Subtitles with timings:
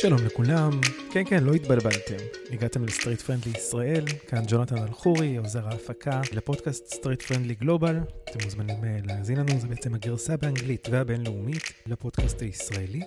[0.00, 0.70] שלום לכולם,
[1.10, 2.16] כן כן, לא התבלבלתם.
[2.50, 7.96] הגעתם ל Straight Friendly ישראל, כאן ג'ונתן אלחורי, עוזר ההפקה לפודקאסט Straight Friendly Global.
[8.30, 13.00] אתם מוזמנים אה, להאזין לנו, זה בעצם הגרסה באנגלית והבינלאומית לפודקאסט הישראלי.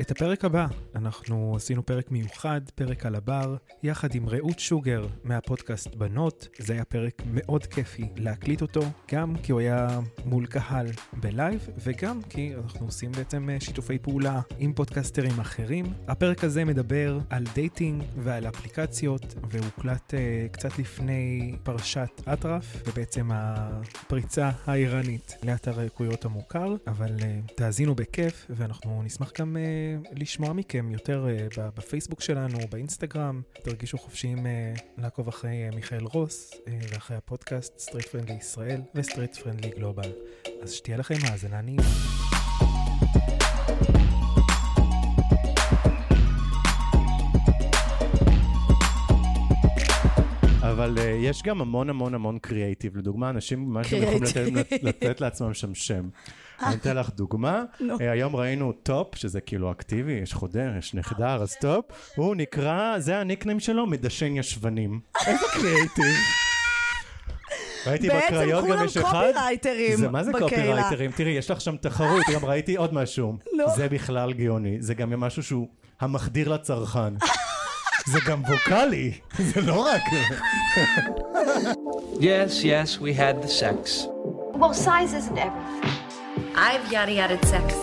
[0.00, 5.94] את הפרק הבא, אנחנו עשינו פרק מיוחד, פרק על הבר, יחד עם רעות שוגר מהפודקאסט
[5.94, 6.48] בנות.
[6.58, 8.80] זה היה פרק מאוד כיפי להקליט אותו,
[9.12, 14.40] גם כי הוא היה מול קהל בלייב, וגם כי אנחנו עושים בעצם אה, שיתופי פעולה
[14.58, 15.86] עם פודקסטרים אחרים.
[16.08, 24.50] הפרק הזה מדבר על דייטינג ועל אפליקציות, והוקלט uh, קצת לפני פרשת אטרף, ובעצם הפריצה
[24.66, 29.56] האיראנית לאתר ההיכרויות המוכר, אבל uh, תאזינו בכיף, ואנחנו נשמח גם...
[29.56, 29.73] Uh,
[30.12, 33.42] לשמוע מכם יותר uh, בפייסבוק שלנו, באינסטגרם.
[33.62, 36.54] תרגישו חופשיים uh, לעקוב אחרי uh, מיכאל רוס
[36.92, 40.12] ואחרי הפודקאסט Straight Friendly ישראל ו Straight Friendly Global.
[40.62, 42.23] אז שתהיה לכם האזנה נעימה.
[50.84, 52.96] אבל uh, יש גם המון המון המון קריאייטיב.
[52.96, 56.08] לדוגמה, אנשים ממש יכולים לתת, לתת לעצמם שם שם.
[56.62, 57.82] אני אתן לך דוגמה, נו.
[58.00, 61.84] אה, היום ראינו top, שזה כאילו אקטיבי, יש חודר, יש נחדר, אז top,
[62.16, 65.00] הוא נקרא, זה ה nickname שלו, מדשן ישבנים.
[65.26, 66.04] איזה קריאייטיב.
[67.86, 69.12] ראיתי בקריות גם יש אחד.
[69.12, 71.10] בעצם כולם קופירייטרים זה מה זה קופירייטרים?
[71.10, 73.36] תראי, יש לך שם תחרות, גם ראיתי עוד משהו.
[73.76, 75.68] זה בכלל גאוני, זה גם משהו שהוא
[76.00, 77.14] המחדיר לצרכן.
[78.06, 80.02] זה גם ווקאלי, זה לא רק...
[82.14, 84.06] yes, yes, we had the sex.
[84.54, 85.90] Well, size isn't everything.
[86.54, 87.74] I've yada yada sex.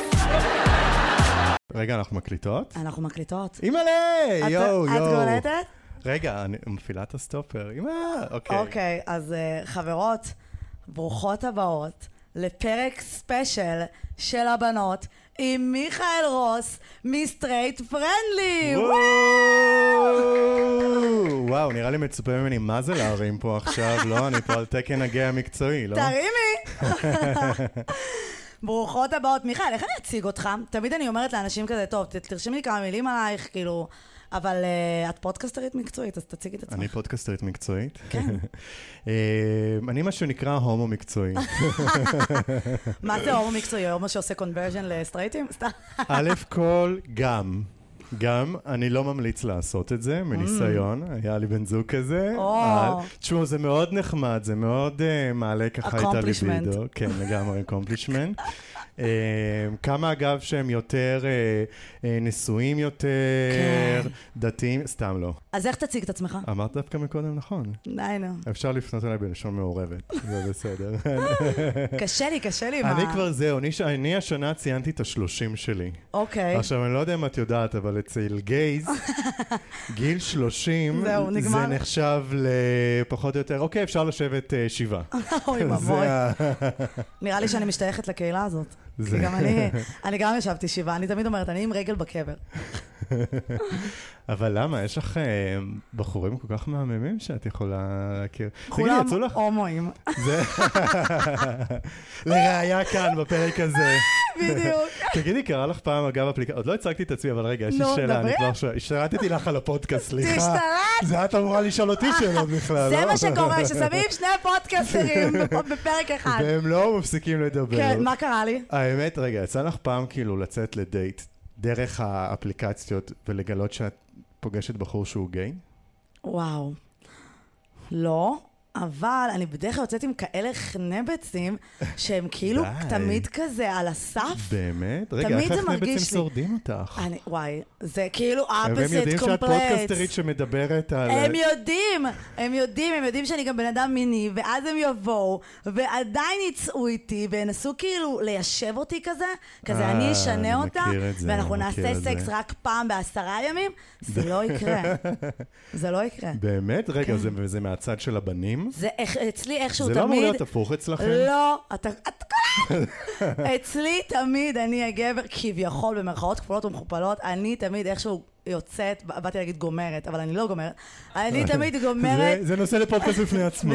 [1.73, 2.73] רגע, אנחנו מקליטות?
[2.75, 3.59] אנחנו מקליטות.
[3.63, 4.50] אימא'לה!
[4.50, 4.86] יואו, יואו.
[4.88, 5.67] את קולטת?
[6.05, 7.69] רגע, אני מפעילה את הסטופר.
[7.69, 7.91] אימא,
[8.31, 8.58] אוקיי.
[8.58, 9.31] אוקיי, אז
[9.63, 10.33] uh, חברות,
[10.88, 13.81] ברוכות הבאות לפרק ספיישל
[14.17, 15.08] של הבנות
[15.44, 18.75] עם מיכאל רוס מ Straight Friendly!
[21.50, 24.28] וואו, נראה לי מצופה ממני מה זה להרים פה עכשיו, לא?
[24.28, 25.96] אני פה על תקן הגאה המקצועי, לא?
[25.96, 26.81] תרימי!
[28.63, 29.46] ברוכות הבאות.
[29.46, 30.50] מיכאל, איך אני אציג אותך?
[30.69, 33.88] תמיד אני אומרת לאנשים כזה, טוב, תרשמי לי כמה מילים עלייך, כאילו...
[34.34, 36.80] אבל uh, את פודקסטרית מקצועית, אז תציגי את עצמך.
[36.80, 38.00] אני פודקסטרית מקצועית?
[38.09, 38.36] כן.
[39.06, 39.09] uh,
[39.90, 41.34] אני מה שנקרא הומו מקצועי.
[43.03, 43.90] מה זה הומו מקצועי?
[43.90, 45.47] הומו שעושה קונברז'ן לסטרייטים?
[45.52, 45.70] סתם.
[46.08, 47.62] א' כל, גם.
[48.18, 51.12] גם, אני לא ממליץ לעשות את זה, מניסיון, mm.
[51.24, 52.36] היה לי בן זוג כזה.
[53.20, 56.86] תשמעו, זה מאוד נחמד, זה מאוד uh, מעלה ככה את הליבידו.
[56.96, 58.38] כן, לגמרי אקומפלישמנט.
[58.97, 59.02] Uh,
[59.84, 63.07] כמה אגב שהם יותר uh, uh, נשואים יותר,
[64.03, 64.09] כן.
[64.38, 65.34] דתיים, סתם לא.
[65.52, 66.38] אז איך תציג את עצמך?
[66.50, 67.63] אמרת דווקא מקודם נכון.
[67.88, 68.28] די נו.
[68.50, 70.91] אפשר לפנות אליי בלשון מעורבת, זה בסדר.
[72.02, 72.91] קשה לי, קשה לי, מה?
[72.91, 75.91] אני כבר זהו, אני, השנה ציינתי את השלושים שלי.
[76.13, 76.56] אוקיי.
[76.56, 78.88] עכשיו, אני לא יודע אם את יודעת, אבל אצל גייז,
[79.97, 81.03] גיל שלושים.
[81.40, 85.02] זה נחשב לפחות או יותר, אוקיי, אפשר לשבת שבעה.
[85.47, 86.08] אוי ואבוי.
[87.22, 88.75] נראה לי שאני משתייכת לקהילה הזאת.
[89.09, 89.69] כי גם אני,
[90.06, 92.34] אני גם ישבתי שבעה, אני תמיד אומרת, אני עם רגל בקבר.
[94.29, 94.83] אבל למה?
[94.83, 95.23] יש לך אה,
[95.94, 97.88] בחורים כל כך מהממים שאת יכולה
[98.22, 98.49] להכיר.
[98.69, 99.91] כולם הומואים.
[102.25, 103.97] לראיה כאן, בפרק הזה.
[104.41, 104.89] בדיוק.
[105.13, 107.85] תגידי, קרה לך פעם אגב אפליקציה, עוד לא הצגתי את עצמי, אבל רגע, יש לי
[107.95, 110.31] שאלה, אני כבר שואל, השתרתתי לך על הפודקאסט, סליחה.
[110.38, 110.61] תשתרת?
[111.03, 112.97] זה את אמורה לשאול אותי שאלות בכלל, לא?
[112.99, 115.33] זה מה שקורה, ששמים שני פודקאסטרים
[115.72, 116.39] בפרק אחד.
[116.43, 117.78] והם לא מפסיקים לדבר.
[117.78, 118.63] כן, מה קרה לי?
[118.69, 121.22] האמת, רגע, יצא לך פעם כאילו לצאת לדייט
[121.61, 123.95] דרך האפליקציות ולגלות שאת
[124.39, 125.53] פוגשת בחור שהוא גיי?
[126.23, 126.73] וואו.
[127.91, 128.38] לא,
[128.76, 131.58] אבל אני בדרך כלל יוצאת עם כאלה חנבצים,
[131.98, 134.52] שהם כאילו תמיד כזה על הסף.
[134.52, 135.14] באמת?
[135.14, 137.02] רגע, איך החנבצים שורדים אותך?
[137.06, 138.82] אני, וואי, זה כאילו opposite complete.
[138.82, 141.09] הם יודעים שאת פודקסטרית שמדברת על...
[141.09, 142.06] הם יודעים,
[142.38, 147.28] הם יודעים, הם יודעים שאני גם בן אדם מיני, ואז הם יבואו, ועדיין יצאו איתי,
[147.32, 149.26] וינסו כאילו ליישב אותי כזה,
[149.66, 150.84] כזה אה, אני אשנה אותה,
[151.26, 153.72] ואנחנו נעשה סקס רק פעם בעשרה ימים,
[154.02, 154.82] זה לא יקרה.
[155.74, 156.32] זה לא יקרה.
[156.40, 156.90] באמת?
[156.90, 157.47] רגע, כן.
[157.47, 158.60] זה מהצד של הבנים?
[158.72, 158.90] זה
[159.29, 159.96] אצלי איכשהו תמיד...
[159.96, 161.09] זה לא אמור להיות הפוך אצלכם?
[161.09, 161.90] לא, אתה...
[163.55, 170.08] אצלי תמיד אני הגבר, כביכול, במרכאות כפולות ומכופלות, אני תמיד איכשהו יוצאת, באתי להגיד גומרת,
[170.08, 170.73] אבל אני לא גומרת.
[171.16, 172.40] אני תמיד גומרת...
[172.41, 173.73] זה נושא לפודקאסט בפני עצמו.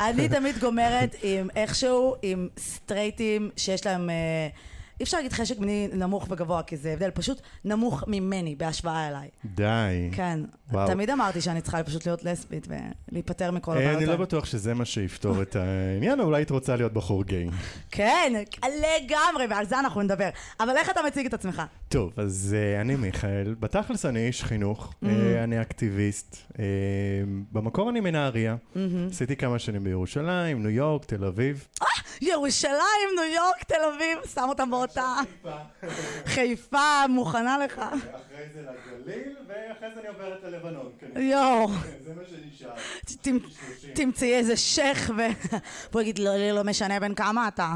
[0.00, 4.10] אני תמיד גומרת עם איכשהו, עם סטרייטים שיש להם...
[5.00, 9.28] אי אפשר להגיד חשק מיני נמוך וגבוה, כי זה הבדל פשוט נמוך ממני בהשוואה אליי.
[9.44, 10.10] די.
[10.12, 10.40] כן.
[10.72, 10.86] וואו.
[10.88, 14.16] תמיד אמרתי שאני צריכה פשוט להיות לסבית ולהיפטר מכל אה, הבעיות אני לא.
[14.16, 17.48] בטוח שזה מה שיפתור את העניין, אולי היית רוצה להיות בחור גיי.
[17.90, 18.32] כן,
[18.64, 20.28] לגמרי, ועל זה אנחנו נדבר.
[20.60, 21.62] אבל איך אתה מציג את עצמך?
[21.88, 25.06] טוב, אז uh, אני מיכאל, בתכלס אני איש חינוך, Mm-hmm.
[25.06, 26.36] uh, אני אקטיביסט.
[26.52, 26.56] Uh,
[27.52, 28.78] במקור אני מנהריה, Mm-hmm.
[29.10, 31.66] עשיתי כמה שנים בירושלים, ניו יורק, תל אביב.
[32.22, 32.74] ירושלים,
[33.16, 35.14] ניו יורק, תל אביב, שם אותם באותה...
[36.26, 36.78] חיפה,
[37.08, 37.78] מוכנה לך.
[37.78, 37.96] אחרי
[38.54, 40.90] זה לגליל, ואחרי זה אני עוברת ללבנון.
[41.16, 41.68] יואו,
[42.04, 42.70] זה מה שנשאר.
[43.22, 43.48] תמ-
[43.94, 45.20] תמצאי איזה שייח ו...
[45.92, 47.74] בוא נגיד, לא, לי לא משנה בין כמה אתה.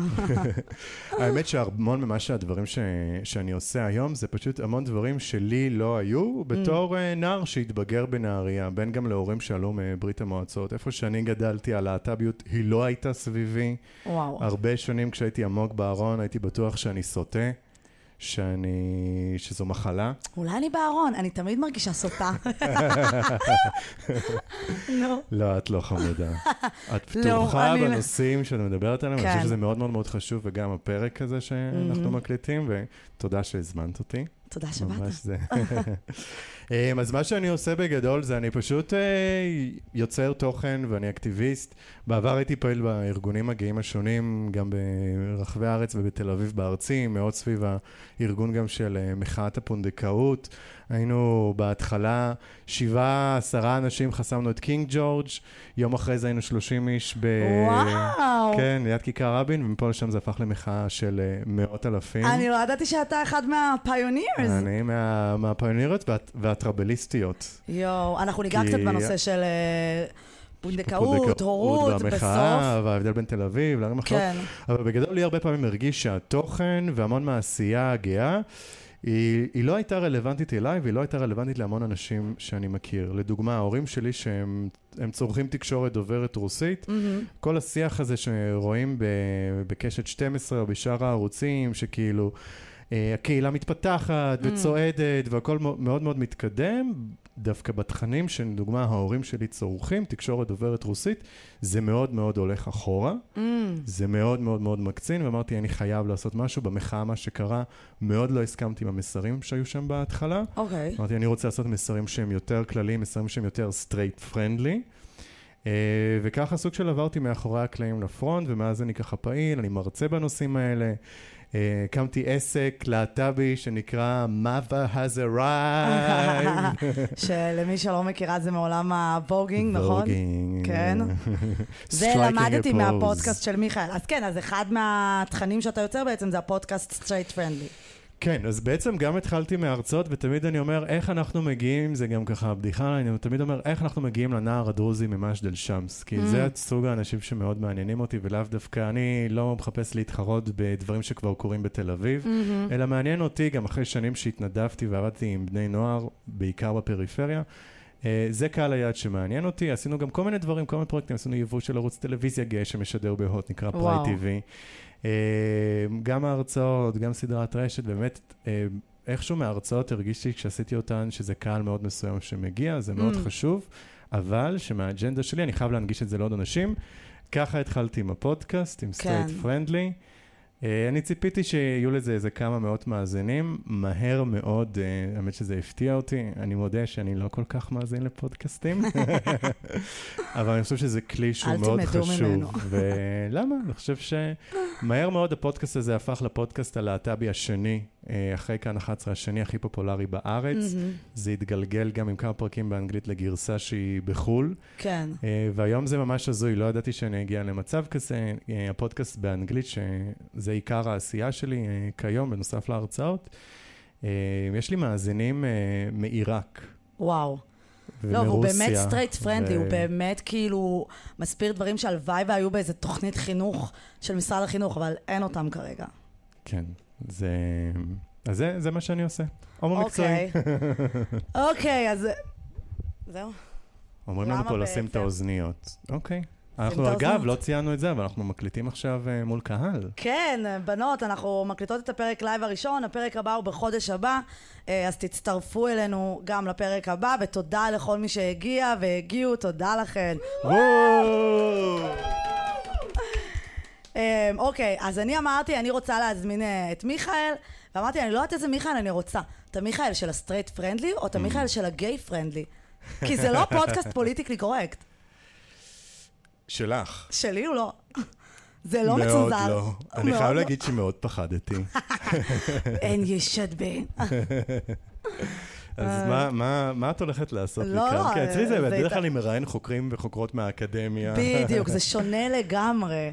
[1.19, 2.65] האמת שהמון ממה שהדברים.
[3.25, 8.71] שאני עושה היום, זה פשוט המון דברים שלי לא היו, בתור אה, נער שהתבגר בנהריה,
[8.71, 10.73] בין גם להורים שעלו מברית המועצות.
[10.73, 13.77] איפה שאני גדלתי, הלהט"ביות היא לא הייתה סביבי.
[14.07, 14.32] וואו.
[14.41, 17.51] הרבה שנים כשהייתי עמוק בארון, הייתי בטוח שאני סוטה,
[18.19, 19.35] שאני...
[19.37, 20.13] שזו מחלה.
[20.37, 22.33] אולי אני בארון, אני תמיד מרגישה סוטה.
[25.01, 25.23] נו.
[25.33, 26.33] לא, את לא חמודה.
[26.97, 27.89] את לא, פתוחה לא.
[27.89, 29.45] בנושאים שאת מדברת עליהם, אני חושב כן.
[29.45, 32.71] שזה מאוד מאוד מאוד חשוב, וגם הפרק הזה שאנחנו מקליטים,
[33.17, 34.25] ותודה שהזמנת אותי.
[34.53, 34.99] תודה שבאת.
[34.99, 35.37] ממש זה.
[36.71, 38.99] אמ, אז מה שאני עושה בגדול זה אני פשוט אה,
[39.95, 41.75] יוצר תוכן ואני אקטיביסט.
[42.07, 47.63] בעבר הייתי פעיל בארגונים הגאים השונים, גם ברחבי הארץ ובתל אביב בארצי, מאוד סביב
[48.21, 50.49] הארגון גם של אה, מחאת הפונדקאות.
[50.91, 52.33] היינו בהתחלה
[52.67, 55.27] שבעה, עשרה אנשים, חסמנו את קינג ג'ורג',
[55.77, 57.27] יום אחרי זה היינו 30 איש ב...
[57.69, 58.57] וואו.
[58.57, 62.27] כן, ליד כיכר רבין, ומפה לשם זה הפך למחאה של אה, מאות אלפים.
[62.27, 64.51] אני לא ידעתי שאתה אחד מה pioneers.
[64.63, 67.61] אני מה, מהפיונירות והט, והטריילבלייזריות.
[67.69, 70.05] יואו, אנחנו ניגע כי- קצת בנושא של אה,
[70.61, 72.23] פונדקאות, הורות, בסוף.
[72.85, 74.21] וההבדל בין תל אביב לערים אחרות.
[74.21, 74.37] כן.
[74.69, 78.41] אבל בגדול לי הרבה פעמים הרגיש שהתוכן והמון מהעשייה הגאה,
[79.03, 83.13] היא, היא לא הייתה רלוונטית אליי והיא לא הייתה רלוונטית להמון אנשים שאני מכיר.
[83.13, 84.69] לדוגמה, ההורים שלי שהם
[84.99, 87.21] הם צורכים תקשורת דוברת רוסית, מהמם.
[87.41, 89.05] כל השיח הזה שרואים ב-
[89.67, 92.33] בקשת 12 או בשאר הערוצים, שכאילו
[92.93, 96.93] אה, הקהילה מתפתחת וצועדת והכל מאו- מאוד מאוד מתקדם,
[97.39, 101.25] דווקא בתכנים שלדוגמה ההורים שלי צורכים, תקשורת דוברת רוסית,
[101.61, 103.39] זה מאוד מאוד הולך אחורה, Mm,
[103.85, 106.63] זה מאוד מאוד מאוד מקצין, ואמרתי, אני חייב לעשות משהו.
[106.63, 107.63] במחאה, מה שקרה,
[108.01, 110.43] מאוד לא הסכמתי עם המסרים שהיו שם בהתחלה.
[110.57, 110.95] אוקיי.
[110.99, 114.83] אמרתי, אני רוצה לעשות מסרים שהם יותר כלליים, מסרים שהם יותר straight friendly.
[116.23, 120.57] וככה סוג של עברתי מאחורי הקלעים ל front, ומאז אני ככה פעיל, אני מרצה בנושאים
[120.57, 120.93] האלה.
[121.55, 126.85] אה, הקמתי עסק להט"בי שנקרא Mother has arrived.
[127.27, 130.05] שלמי שלא מכירה זה מעולם ה voguing, נכון?
[130.05, 130.67] Voguing.
[130.67, 130.99] כן.
[131.91, 132.73] זה למדתי.
[132.73, 133.91] מהפודקאסט של מיכאל.
[133.91, 137.67] אז כן, אז אחד מהתכנים שאתה יוצר בעצם זה הפודקאסט Straight Friendly.
[138.23, 142.51] כן, אז בעצם גם התחלתי מהרצאות, ותמיד אני אומר, איך אנחנו מגיעים, זה גם ככה
[142.51, 147.21] הבדיחה, אני תמיד אומר, איך אנחנו מגיעים לנער הדרוזי ממג'דל שמס, כי זה סוג האנשים
[147.21, 152.27] שמאוד מעניינים אותי, ולאו דווקא, אני לא מחפש להתחרות בדברים שכבר קורים בתל אביב,
[152.71, 157.43] אלא מעניין אותי, גם אחרי שנים שהתנדבתי ועבדתי עם בני נוער, בעיקר בפריפריה,
[158.05, 161.37] אה, זה קהל היעד שמעניין אותי, עשינו גם כל מיני דברים, כל מיני פרויקטים, עשינו
[161.37, 163.99] יבוא של ערוץ טלוויזיה גאה שמשדר בהוט, נקרא Pride.
[164.05, 164.41] TV.
[165.05, 165.11] אה,
[166.03, 168.67] גם ההרצאות, גם סדרת רשת, באמת, אה,
[169.07, 173.19] איכשהו מההרצאות הרגישתי כשעשיתי אותן שזה קהל מאוד מסוים שמגיע, זה מאוד Mm.
[173.19, 173.69] חשוב,
[174.13, 176.75] אבל שמהאג'נדה שלי אני חייב להנגיש את זה לעוד אנשים.
[177.33, 179.35] ככה התחלתי עם הפודקאסט, עם Straight כן.
[179.43, 179.93] Friendly.
[180.65, 185.95] אה, אני ציפיתי שיהיו לזה איזה כמה מאות מאזינים, מהר מאוד, אה, האמת שזה הפתיע
[185.95, 188.83] אותי, אני מודה שאני לא כל כך מאזין לפודקאסטים,
[190.41, 192.53] אבל אני חושב שזה כלי שהוא מאוד חשוב.
[192.71, 193.55] ולמה?
[193.65, 197.85] אני חושב שמהר מאוד הפודקאסט הזה הפך לפודקאסט הלהט"בי השני,
[198.35, 200.75] אחרי כאן 11 השני הכי פופולרי בארץ.
[200.75, 200.91] מהמם.
[201.15, 204.55] זה התגלגל גם עם כמה פרקים באנגלית לגרסה שהיא בחו"ל.
[204.79, 205.11] כן.
[205.25, 208.35] אה, והיום זה ממש הזוי, לא ידעתי שאני אגיע למצב כזה.
[208.51, 213.31] אה, הפודקאסט באנגלית, שזה עיקר העשייה שלי אה, כיום, בנוסף להרצאות.
[214.05, 214.11] אה,
[214.59, 215.51] יש לי מאזינים אה,
[215.93, 216.61] מעיראק
[217.01, 217.39] וואו.
[218.05, 218.19] לא.
[218.19, 220.87] והוא באמת straight friendly, ו- הוא באמת כאילו
[221.19, 225.85] מסביר דברים שהלוואי והיו באיזה תוכנית חינוך של משרד החינוך, אבל אין אותם כרגע.
[226.45, 226.65] כן,
[227.09, 227.29] זה...
[228.29, 229.25] אז זה, זה מה שאני עושה.
[229.61, 230.27] הומו מקצועי.
[230.27, 230.43] אוקיי.
[231.51, 232.09] אוקיי, אז...
[233.07, 233.33] זהו.
[234.09, 234.97] אומרים לנו פה לשים את?
[234.97, 235.77] האוזניות.
[235.91, 236.23] אוקיי.
[236.59, 237.25] אנחנו אגב.
[237.25, 239.91] לא ציינו את זה, אבל אנחנו מקליטים עכשיו אה, מול קהל.
[239.97, 244.21] כן, בנות, אנחנו מקליטות את הפרק לייב הראשון, הפרק הבא הוא בחודש הבא,
[244.69, 250.17] אה, אז תצטרפו אלינו גם לפרק הבא, ותודה לכל מי שהגיע והגיעו, תודה לכן.
[250.45, 252.22] וואו!
[253.97, 254.01] אמ,
[254.39, 257.33] אוקיי, אז אני אמרתי, אני רוצה להזמין אה, את מיכאל,
[257.75, 259.21] ואמרתי, אני לא יודעת איזה מיכאל אני רוצה.
[259.51, 262.45] את המיכאל של ה straight friendly, או את המיכאל של ה gay friendly?
[263.05, 264.85] כי זה לא פודקאסט politically correct.
[266.49, 267.07] שלך.
[267.11, 267.73] שלי הוא לא.
[268.65, 269.49] זה לא מאוד מצונזר.
[269.49, 269.71] לא.
[269.95, 270.37] אני מאוד חייב לא.
[270.37, 271.55] להגיד שמאוד פחדתי.
[272.65, 274.03] And you should be.
[275.77, 277.97] אז מה- מה- מה את הולכת לעשות לי לא, כאן?
[277.99, 281.15] לא, כי אצלי זה, זה בדרך כלל אני מראיין חוקרים וחוקרות מהאקדמיה.
[281.19, 283.11] בדיוק, זה שונה לגמרי.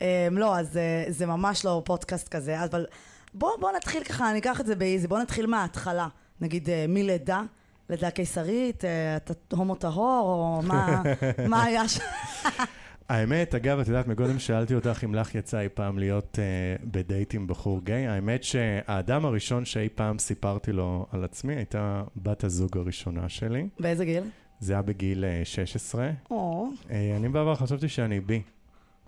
[0.00, 2.86] Um, לא, אז uh, זה ממש לא פודקאסט כזה, אבל
[3.34, 6.08] בוא, בוא נתחיל ככה, אני אקח את זה באיזי, בוא נתחיל מההתחלה.
[6.40, 7.42] נגיד, uh, מלידה,
[7.90, 11.02] לידה קיסרית, uh, אתה הומו טהור, או מה,
[11.50, 12.04] מה היה שם?
[13.08, 17.34] האמת, אגב, את יודעת, מקודם שאלתי אותך אם לך יצא אי פעם להיות uh, בדייט
[17.34, 18.06] עם בחור גיי.
[18.06, 23.68] האמת שהאדם הראשון שאי פעם סיפרתי לו על עצמי הייתה בת הזוג הראשונה שלי.
[23.80, 24.22] באיזה גיל?
[24.60, 26.10] זה היה בגיל uh, 16.
[26.30, 28.42] או, Uh, אני בעבר חשבתי שאני bi.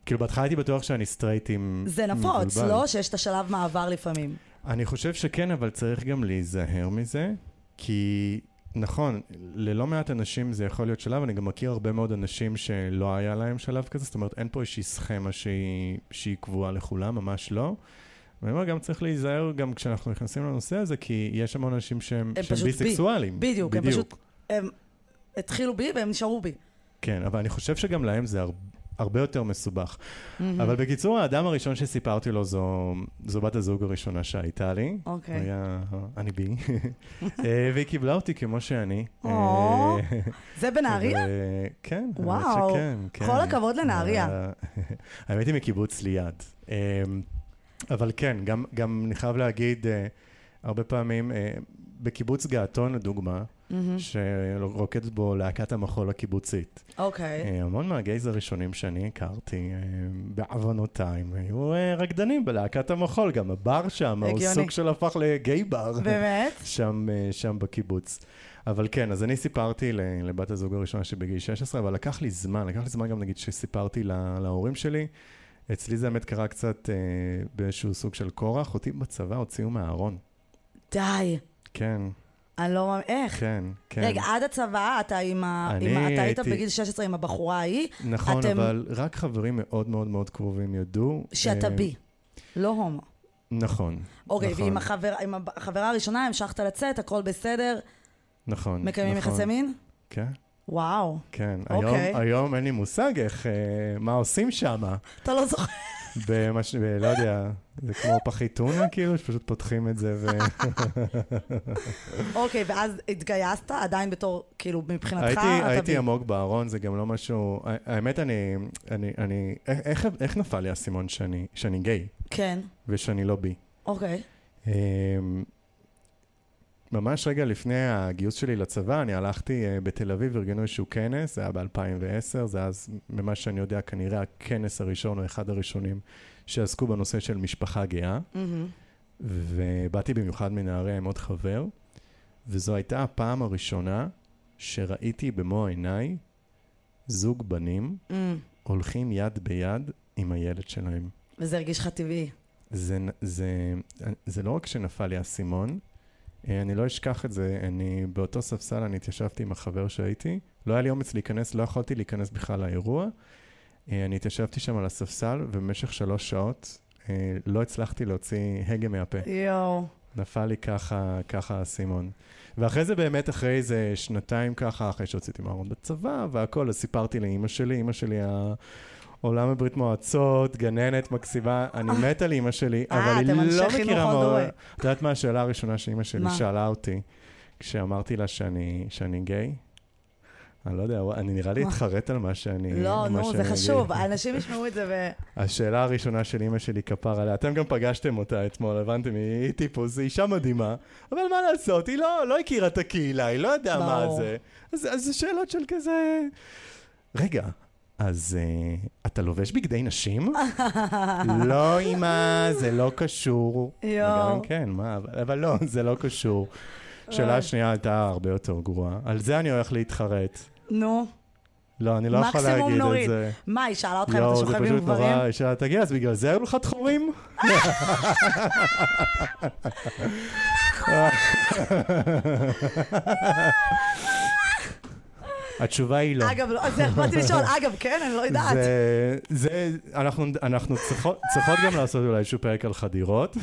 [0.07, 1.85] כאילו, בהתחלה הייתי בטוח שאני סטרייט עם...
[1.87, 2.73] זה נפוץ, מבולבל.
[2.73, 2.87] לא?
[2.87, 4.37] שיש את השלב מעבר לפעמים.
[4.67, 7.33] אני חושב שכן, אבל צריך גם להיזהר מזה,
[7.77, 8.41] כי
[8.75, 9.21] נכון,
[9.55, 13.35] ללא מעט אנשים זה יכול להיות שלב, אני גם מכיר הרבה מאוד אנשים שלא היה
[13.35, 17.75] להם שלב כזה, זאת אומרת, אין פה איזושהי סכמה שהיא, שהיא קבועה לכולם, ממש לא.
[18.43, 22.33] ואני אומר, גם צריך להיזהר גם כשאנחנו נכנסים לנושא הזה, כי יש המון אנשים שהם,
[22.37, 22.73] הם שהם פשוט בי.
[22.73, 23.41] ביסקסואלים.
[23.41, 24.15] בדיוק, הם פשוט...
[24.51, 24.69] הם
[25.37, 26.53] התחילו בי והם נשארו בי.
[27.03, 28.51] כן, אבל אני חושב שגם להם זה הר...
[28.99, 29.97] הרבה יותר מסובך.
[30.41, 32.95] אבל בקיצור, האדם הראשון שסיפרתי לו זו,
[33.27, 34.99] זו בת הזוג הראשונה שהייתה לי.
[35.07, 35.35] אוקיי.
[35.35, 35.81] היה,
[36.17, 36.57] אני בי.
[37.23, 39.07] אה, והיא קיבלה אותי כמו שאני.
[39.27, 39.97] אה,
[40.59, 41.25] זה בנהריה?
[41.29, 43.27] ו- כן, האמת וואו, שכן, כן.
[43.27, 44.29] כל הכבוד לנהריה.
[44.29, 44.51] אה,
[45.29, 46.35] האמת היא מקיבוץ ליד.
[46.71, 47.03] אה,
[47.91, 50.07] אבל כן, גם, גם אני חייב להגיד, אה,
[50.63, 51.53] הרבה פעמים, אה,
[52.01, 53.97] בקיבוץ געתון לדוגמה, מהמם.
[53.99, 56.85] שרוקדת בו להקת המחול הקיבוצית.
[56.99, 57.43] אוקיי.
[57.43, 59.79] אה, המון מהגייז הראשונים שאני הכרתי, אה,
[60.35, 64.39] בעוונותיי, הם היו אה, רקדנים בלהקת המחול, גם הבר שם, הוא.
[64.41, 65.93] סוג של הפך לגיי בר.
[66.05, 66.53] באמת?
[66.65, 68.19] שם, שם בקיבוץ.
[68.67, 72.81] אבל כן, אז אני סיפרתי לבת הזוג הראשונה שבגיל 16, אבל לקח לי זמן, לקח
[72.83, 75.07] לי זמן גם נגיד שסיפרתי לה- להורים שלי.
[75.73, 76.95] אצלי זה באמת קרה קצת אה,
[77.55, 80.17] באיזשהו סוג של כורח, אותי בצבא הוציאו מהארון.
[80.93, 81.39] די.
[81.75, 82.01] כן,
[82.59, 83.41] אני לא מאמין, איך?
[83.41, 84.01] כן, כן.
[84.05, 85.69] רגע, עד הצבא אתה עם ה...
[85.77, 89.55] אני עם ה- אתה היית בגיל 16 עם הבחורה ההיא, נכון, אתם- אבל רק חברים
[89.63, 91.25] מאוד מאוד מאוד קרובים ידעו.
[91.33, 91.95] שאתה אה, בי.
[92.57, 93.01] לא הומו.
[93.51, 93.99] נכון.
[94.31, 97.79] אוקיי, נכון, ועם החבר- עם החברה הראשונה המשכת לצאת, הכל בסדר,
[98.47, 98.83] נכון.
[98.83, 99.33] מקיימים נכון.
[99.33, 99.73] יחסי מין?
[100.11, 100.27] כן,
[100.69, 101.61] וואו, כן.
[101.71, 101.91] אוקיי.
[102.01, 103.53] היום, היום אין לי מושג איך, אה,
[104.01, 104.83] מה עושים שם.
[105.23, 105.73] אתה לא זוכר.
[106.29, 106.75] במש...
[106.75, 106.83] ב...
[106.83, 110.27] לא יודע, זה כמו פחית טונה כאילו, שפשוט פותחים את זה ו...
[112.43, 115.97] אוקיי, ואז התגייסת עדיין בתור, כאילו, מבחינתך, הייתי, הייתי.
[115.97, 117.61] עמוק בארון, זה גם לא משהו...
[117.65, 118.57] האמת, אני...
[118.91, 123.55] אני, אני איך, איך, איך נפל לי האסימון שאני, שאני גיי כן, ושאני לא בי?
[123.87, 124.23] אוקיי.
[124.67, 124.73] אמ,
[126.93, 131.41] ממש רגע לפני הגיוס שלי לצבא, אני הלכתי אה, בתל אביב, ארגנו איזשהו כנס, זה
[131.41, 136.01] היה ב-2010, זה אז, ממה שאני יודע, כנראה הכנס הראשון או אחד הראשונים
[136.47, 138.19] שעסקו בנושא של משפחה גאה.
[138.35, 138.67] מהמם.
[139.21, 141.65] ובאתי במיוחד מנהריה עם עוד חבר,
[142.49, 144.09] וזו הייתה הפעם הראשונה
[144.59, 146.17] שראיתי במו עיניי
[147.07, 151.09] זוג בנים אמ, הולכים יד ביד עם הילד שלהם.
[151.39, 152.31] וזה הרגיש לך טבעי.
[152.71, 153.75] זה, זה,
[154.27, 155.79] זה לא רק שנפל לי האסימון,
[156.49, 160.73] אה, אני לא אשכח את זה, אני באותו ספסל, אני התיישבתי עם החבר שהייתי, לא
[160.73, 163.09] היה לי אומץ להיכנס, לא יכולתי להיכנס בכלל לאירוע.
[163.91, 167.15] אה, אני התיישבתי שם על הספסל, ובמשך שלוש שעות אה,
[167.47, 169.19] לא הצלחתי להוציא הגה מהפה.
[169.27, 169.87] יואו.
[170.17, 172.11] נפל לי ככה, ככה האסימון.
[172.59, 177.49] ואחרי זה באמת, אחרי איזה שנתיים ככה, אחרי שהוצאתי מהארון בצבא והכל, אז סיפרתי לאימא
[177.49, 178.17] שלי, אימא שלי
[179.21, 184.13] העולם בברית מועצות, גננת מקסימה, אני מת על אימא שלי, אה, אבל היא לא מכירה
[184.13, 184.41] מאוד...
[184.77, 186.31] את יודעת מה השאלה הראשונה שאימא שלי?
[186.31, 187.01] שאלה אותי,
[187.59, 189.55] כשאמרתי לה שאני, שאני גיי?
[190.67, 191.63] אני לא יודע, אני נראה לי?
[191.63, 192.83] אתחרט על מה שאני...
[192.83, 193.93] לא, נו, זה חשוב.
[193.93, 195.09] אנשים ישמעו את זה ו...
[195.37, 199.99] השאלה הראשונה של אימא שלי כפר עליה, אתם גם פגשתם אותה אתמול, הבנתם, היא טיפוס,
[199.99, 200.75] היא אישה מדהימה,
[201.13, 204.07] אבל מה לעשות, היא לא, לא הכירה את הקהילה, היא לא יודעה מה.
[204.17, 204.37] זה.
[204.73, 206.21] אז, אז זה שאלות של כזה...
[207.15, 207.45] רגע,
[207.99, 210.33] אז uh, אתה לובש בגדי נשים?
[211.49, 213.73] לא, אמא, זה לא קשור.
[213.83, 214.29] יואו.
[214.29, 216.49] וגם כן, מה, אבל, לא, זה לא קשור.
[217.11, 217.43] שאלה אוי.
[217.43, 218.99] שנייה הייתה הרבה יותר גרועה.
[219.05, 220.52] על זה אני הולך להתחרט.
[220.71, 221.07] נו,
[221.81, 223.11] לא, אני לא יכול להגיד את נוריד.
[223.11, 223.31] זה.
[223.47, 225.11] מה, היא שאלה אותך אם אתה זה שוכב עם פשוט גברים?
[225.11, 227.13] נורא, היא שאלה, תגיד, אז בגלל זה היו לך תחורים?
[235.61, 236.31] התשובה היא לא.
[236.33, 238.55] אגב, לא, זה באתי לשאול, אגב, כן, אני לא יודעת.
[238.55, 243.37] זה, זה, אנחנו, אנחנו צריכות, צריכות גם לעשות אולי איזשהו פרק על חדירות.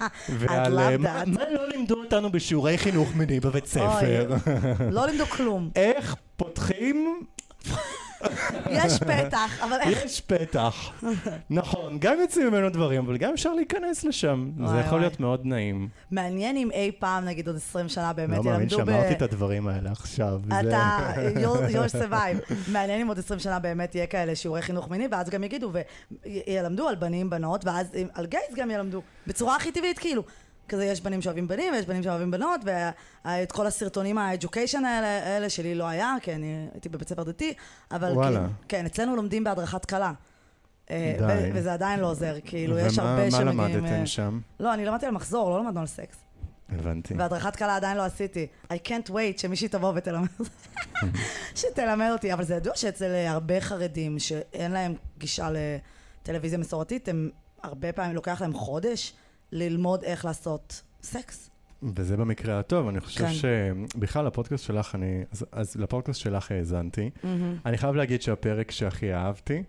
[0.38, 0.96] ועל אה.
[1.26, 4.34] מה לא לימדו אותנו בשיעורי חינוך מיני בבית ספר.
[4.90, 5.70] לא לימדו כלום.
[5.76, 7.22] איך פותחים
[8.70, 10.04] יש פתח, אבל איך...
[10.04, 10.92] יש פתח.
[11.50, 14.50] נכון, גם יוצאים ממנו דברים, אבל גם אפשר להיכנס לשם.
[14.56, 15.00] זה יכול וואי.
[15.00, 15.88] להיות מאוד נעים.
[16.10, 18.78] מעניין אם אי פעם, נגיד עוד 20 שנה, באמת לא מאמין ילמדו ב...
[18.78, 20.40] שאמרתי את הדברים האלה עכשיו.
[20.60, 20.98] אתה,
[21.42, 22.54] you'll survive.
[22.72, 25.72] מעניין אם עוד 20 שנה באמת יהיה כאלה שיעורי חינוך מיני, ואז גם יגידו,
[26.22, 29.02] וילמדו על בנים, בנות, ואז על גייז גם ילמדו.
[29.26, 30.22] בצורה הכי טבעית, כאילו.
[30.68, 35.50] כזה יש בנים שאוהבים בנים, ויש בנים שאוהבים בנות, ואת כל הסרטונים האדיוקיישן האלה, האלה
[35.50, 37.54] שלי לא היה, כי אני הייתי בבית ספר דתי,
[37.90, 38.38] אבל וואלה.
[38.38, 40.12] כאילו, כן, אצלנו לומדים בהדרכת כלה.
[40.90, 41.16] אה.
[41.20, 43.58] ו- וזה עדיין לא עוזר, כאילו, יש הרבה ומה שמגיעים...
[43.58, 44.40] למדתם אה, שם?
[44.60, 46.16] לא, אני למדתי על מחזור, לא למדנו על סקס.
[46.68, 47.14] הבנתי.
[47.14, 48.46] והדרכת קלה עדיין לא עשיתי.
[48.72, 50.28] I can't wait שמישהי תבוא ותלמד
[51.54, 52.32] שתלמד אותי.
[52.32, 55.48] אבל זה ידוע שאצל אה, הרבה חרדים שאין להם גישה
[56.22, 57.30] לטלוויזיה מסורתית, הם
[57.62, 59.14] הרבה פעמים לוקח להם חודש
[59.52, 61.50] ללמוד איך לעשות סקס.
[61.82, 63.32] וזה במקרה הטוב, אני חושב כן.
[63.32, 67.10] שבכלל לפודקאסט שלך, אני, אז, אז לפודקאסט שלך האזנתי.
[67.66, 69.62] אני חייב להגיד שהפרק שהכי אהבתי,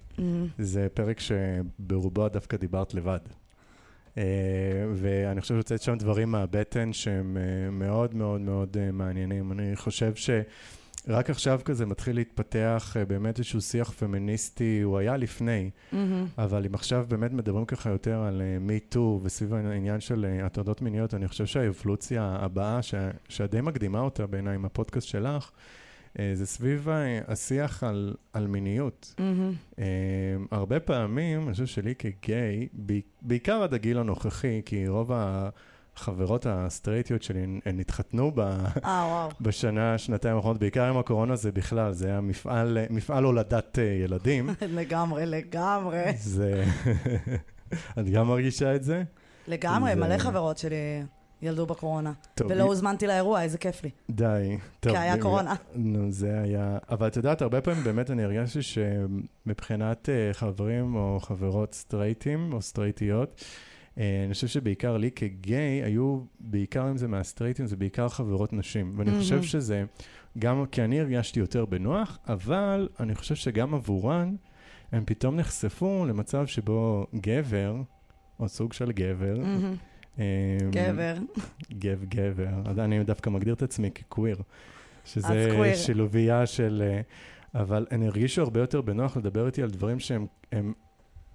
[0.58, 3.20] זה פרק שברובו דווקא דיברת לבד.
[4.18, 4.24] אה,
[4.94, 9.52] ואני חושב שהוצאת שם דברים מהבטן שהם אה, מאוד מאוד מאוד אה, מעניינים.
[9.52, 10.16] אני חושב
[11.10, 15.70] שרק עכשיו כזה מתחיל להתפתח אה, באמת איזשהו שיח פמיניסטי, הוא היה לפני,
[16.38, 20.82] אבל אם עכשיו באמת מדברים ככה יותר על מי טו וסביב העניין של אה, הטרדות
[20.82, 22.94] מיניות, אני חושב שהאבולוציה הבאה, ש-
[23.30, 25.52] שאת די מקדימה אותה בעיניי עם הפודקאסט שלך,
[26.20, 29.16] אה, זה סביב ה- השיח על, על מיניות.
[29.80, 29.86] אה,
[30.52, 32.68] הרבה פעמים, אני חושב שלי כגיי,
[33.22, 35.12] בעיקר עד הגיל הנוכחי, כי רוב
[36.00, 38.40] החברות הסטרייטיות שלי, הן- התחתנו ב...
[38.40, 39.30] אה, וואו.
[39.42, 44.50] בשנה, שנתיים האחרונות, בעיקר עם הקורונה זה בכלל, זה היה מפעל, מפעל הולדת אה, ילדים.
[44.80, 46.04] לגמרי, לגמרי.
[46.18, 46.64] זה...
[48.00, 49.04] את גם מרגישה את זה?
[49.48, 50.76] לגמרי, זה- מלא חברות שלי
[51.42, 52.12] ילדו בקורונה.
[52.36, 53.90] טוב, ולא מ- הוזמנתי לאירוע, איזה כיף לי.
[54.10, 54.58] די.
[54.80, 55.56] טוב, כי היה מ- קורונה.
[55.76, 56.78] נו, זה היה...
[56.90, 62.62] אבל את יודעת, הרבה פעמים באמת אני הרגשתי שמבחינת אה, חברים או חברות סטרייטים או
[62.62, 63.44] סטרייטיות,
[63.98, 68.94] אני חושב שבעיקר לי כגיי, היו, בעיקר אם זה מהסטרייטים, זה בעיקר חברות נשים.
[68.98, 69.48] ואני חושב מהמם.
[69.48, 69.84] שזה
[70.40, 74.36] גם, כי אני הרגשתי יותר בנוח, אבל אני חושב שגם עבורן,
[74.92, 77.76] הם פתאום נחשפו למצב שבו גבר,
[78.40, 79.36] או סוג של גבר.
[80.20, 81.18] אה, גבר.
[81.74, 84.38] גב גבר, אז אני דווקא מגדיר את עצמי כקוויר,
[85.06, 85.74] שזה.
[85.76, 86.84] שילובייה של...
[86.86, 87.02] אה,
[87.62, 90.28] אבל הם הרגישו הרבה יותר בנוח לדבר איתי על דברים שהם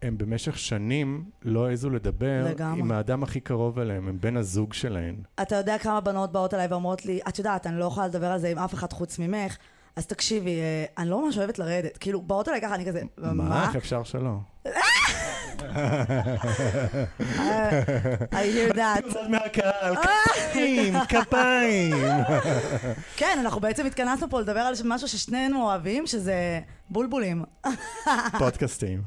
[0.04, 2.80] הם, במשך שנים לא העזו לדבר לגמרי.
[2.80, 5.16] עם האדם הכי קרוב אליהם, הם בן הזוג שלהן.
[5.42, 8.38] אתה יודע כמה בנות באות אליי ואומרות לי, את יודעת, אני לא יכולה לדבר על
[8.38, 9.56] זה עם אף אחד חוץ ממך,
[9.96, 11.96] אז תקשיבי, אה, אני לא ממש אוהבת לרדת.
[11.96, 13.66] כאילו, באות אליי ככה, אני כזה, מה?
[13.66, 14.36] איך אפשר שלא?
[14.66, 16.10] אה,
[18.30, 19.18] I hear that.
[19.30, 21.94] מהקהל, כפיים, כפיים.
[23.16, 27.44] כן, אנחנו בעצם התכנסנו פה לדבר על משהו ששנינו אוהבים, שזה בולבולים.
[28.38, 29.02] פודקאסטים.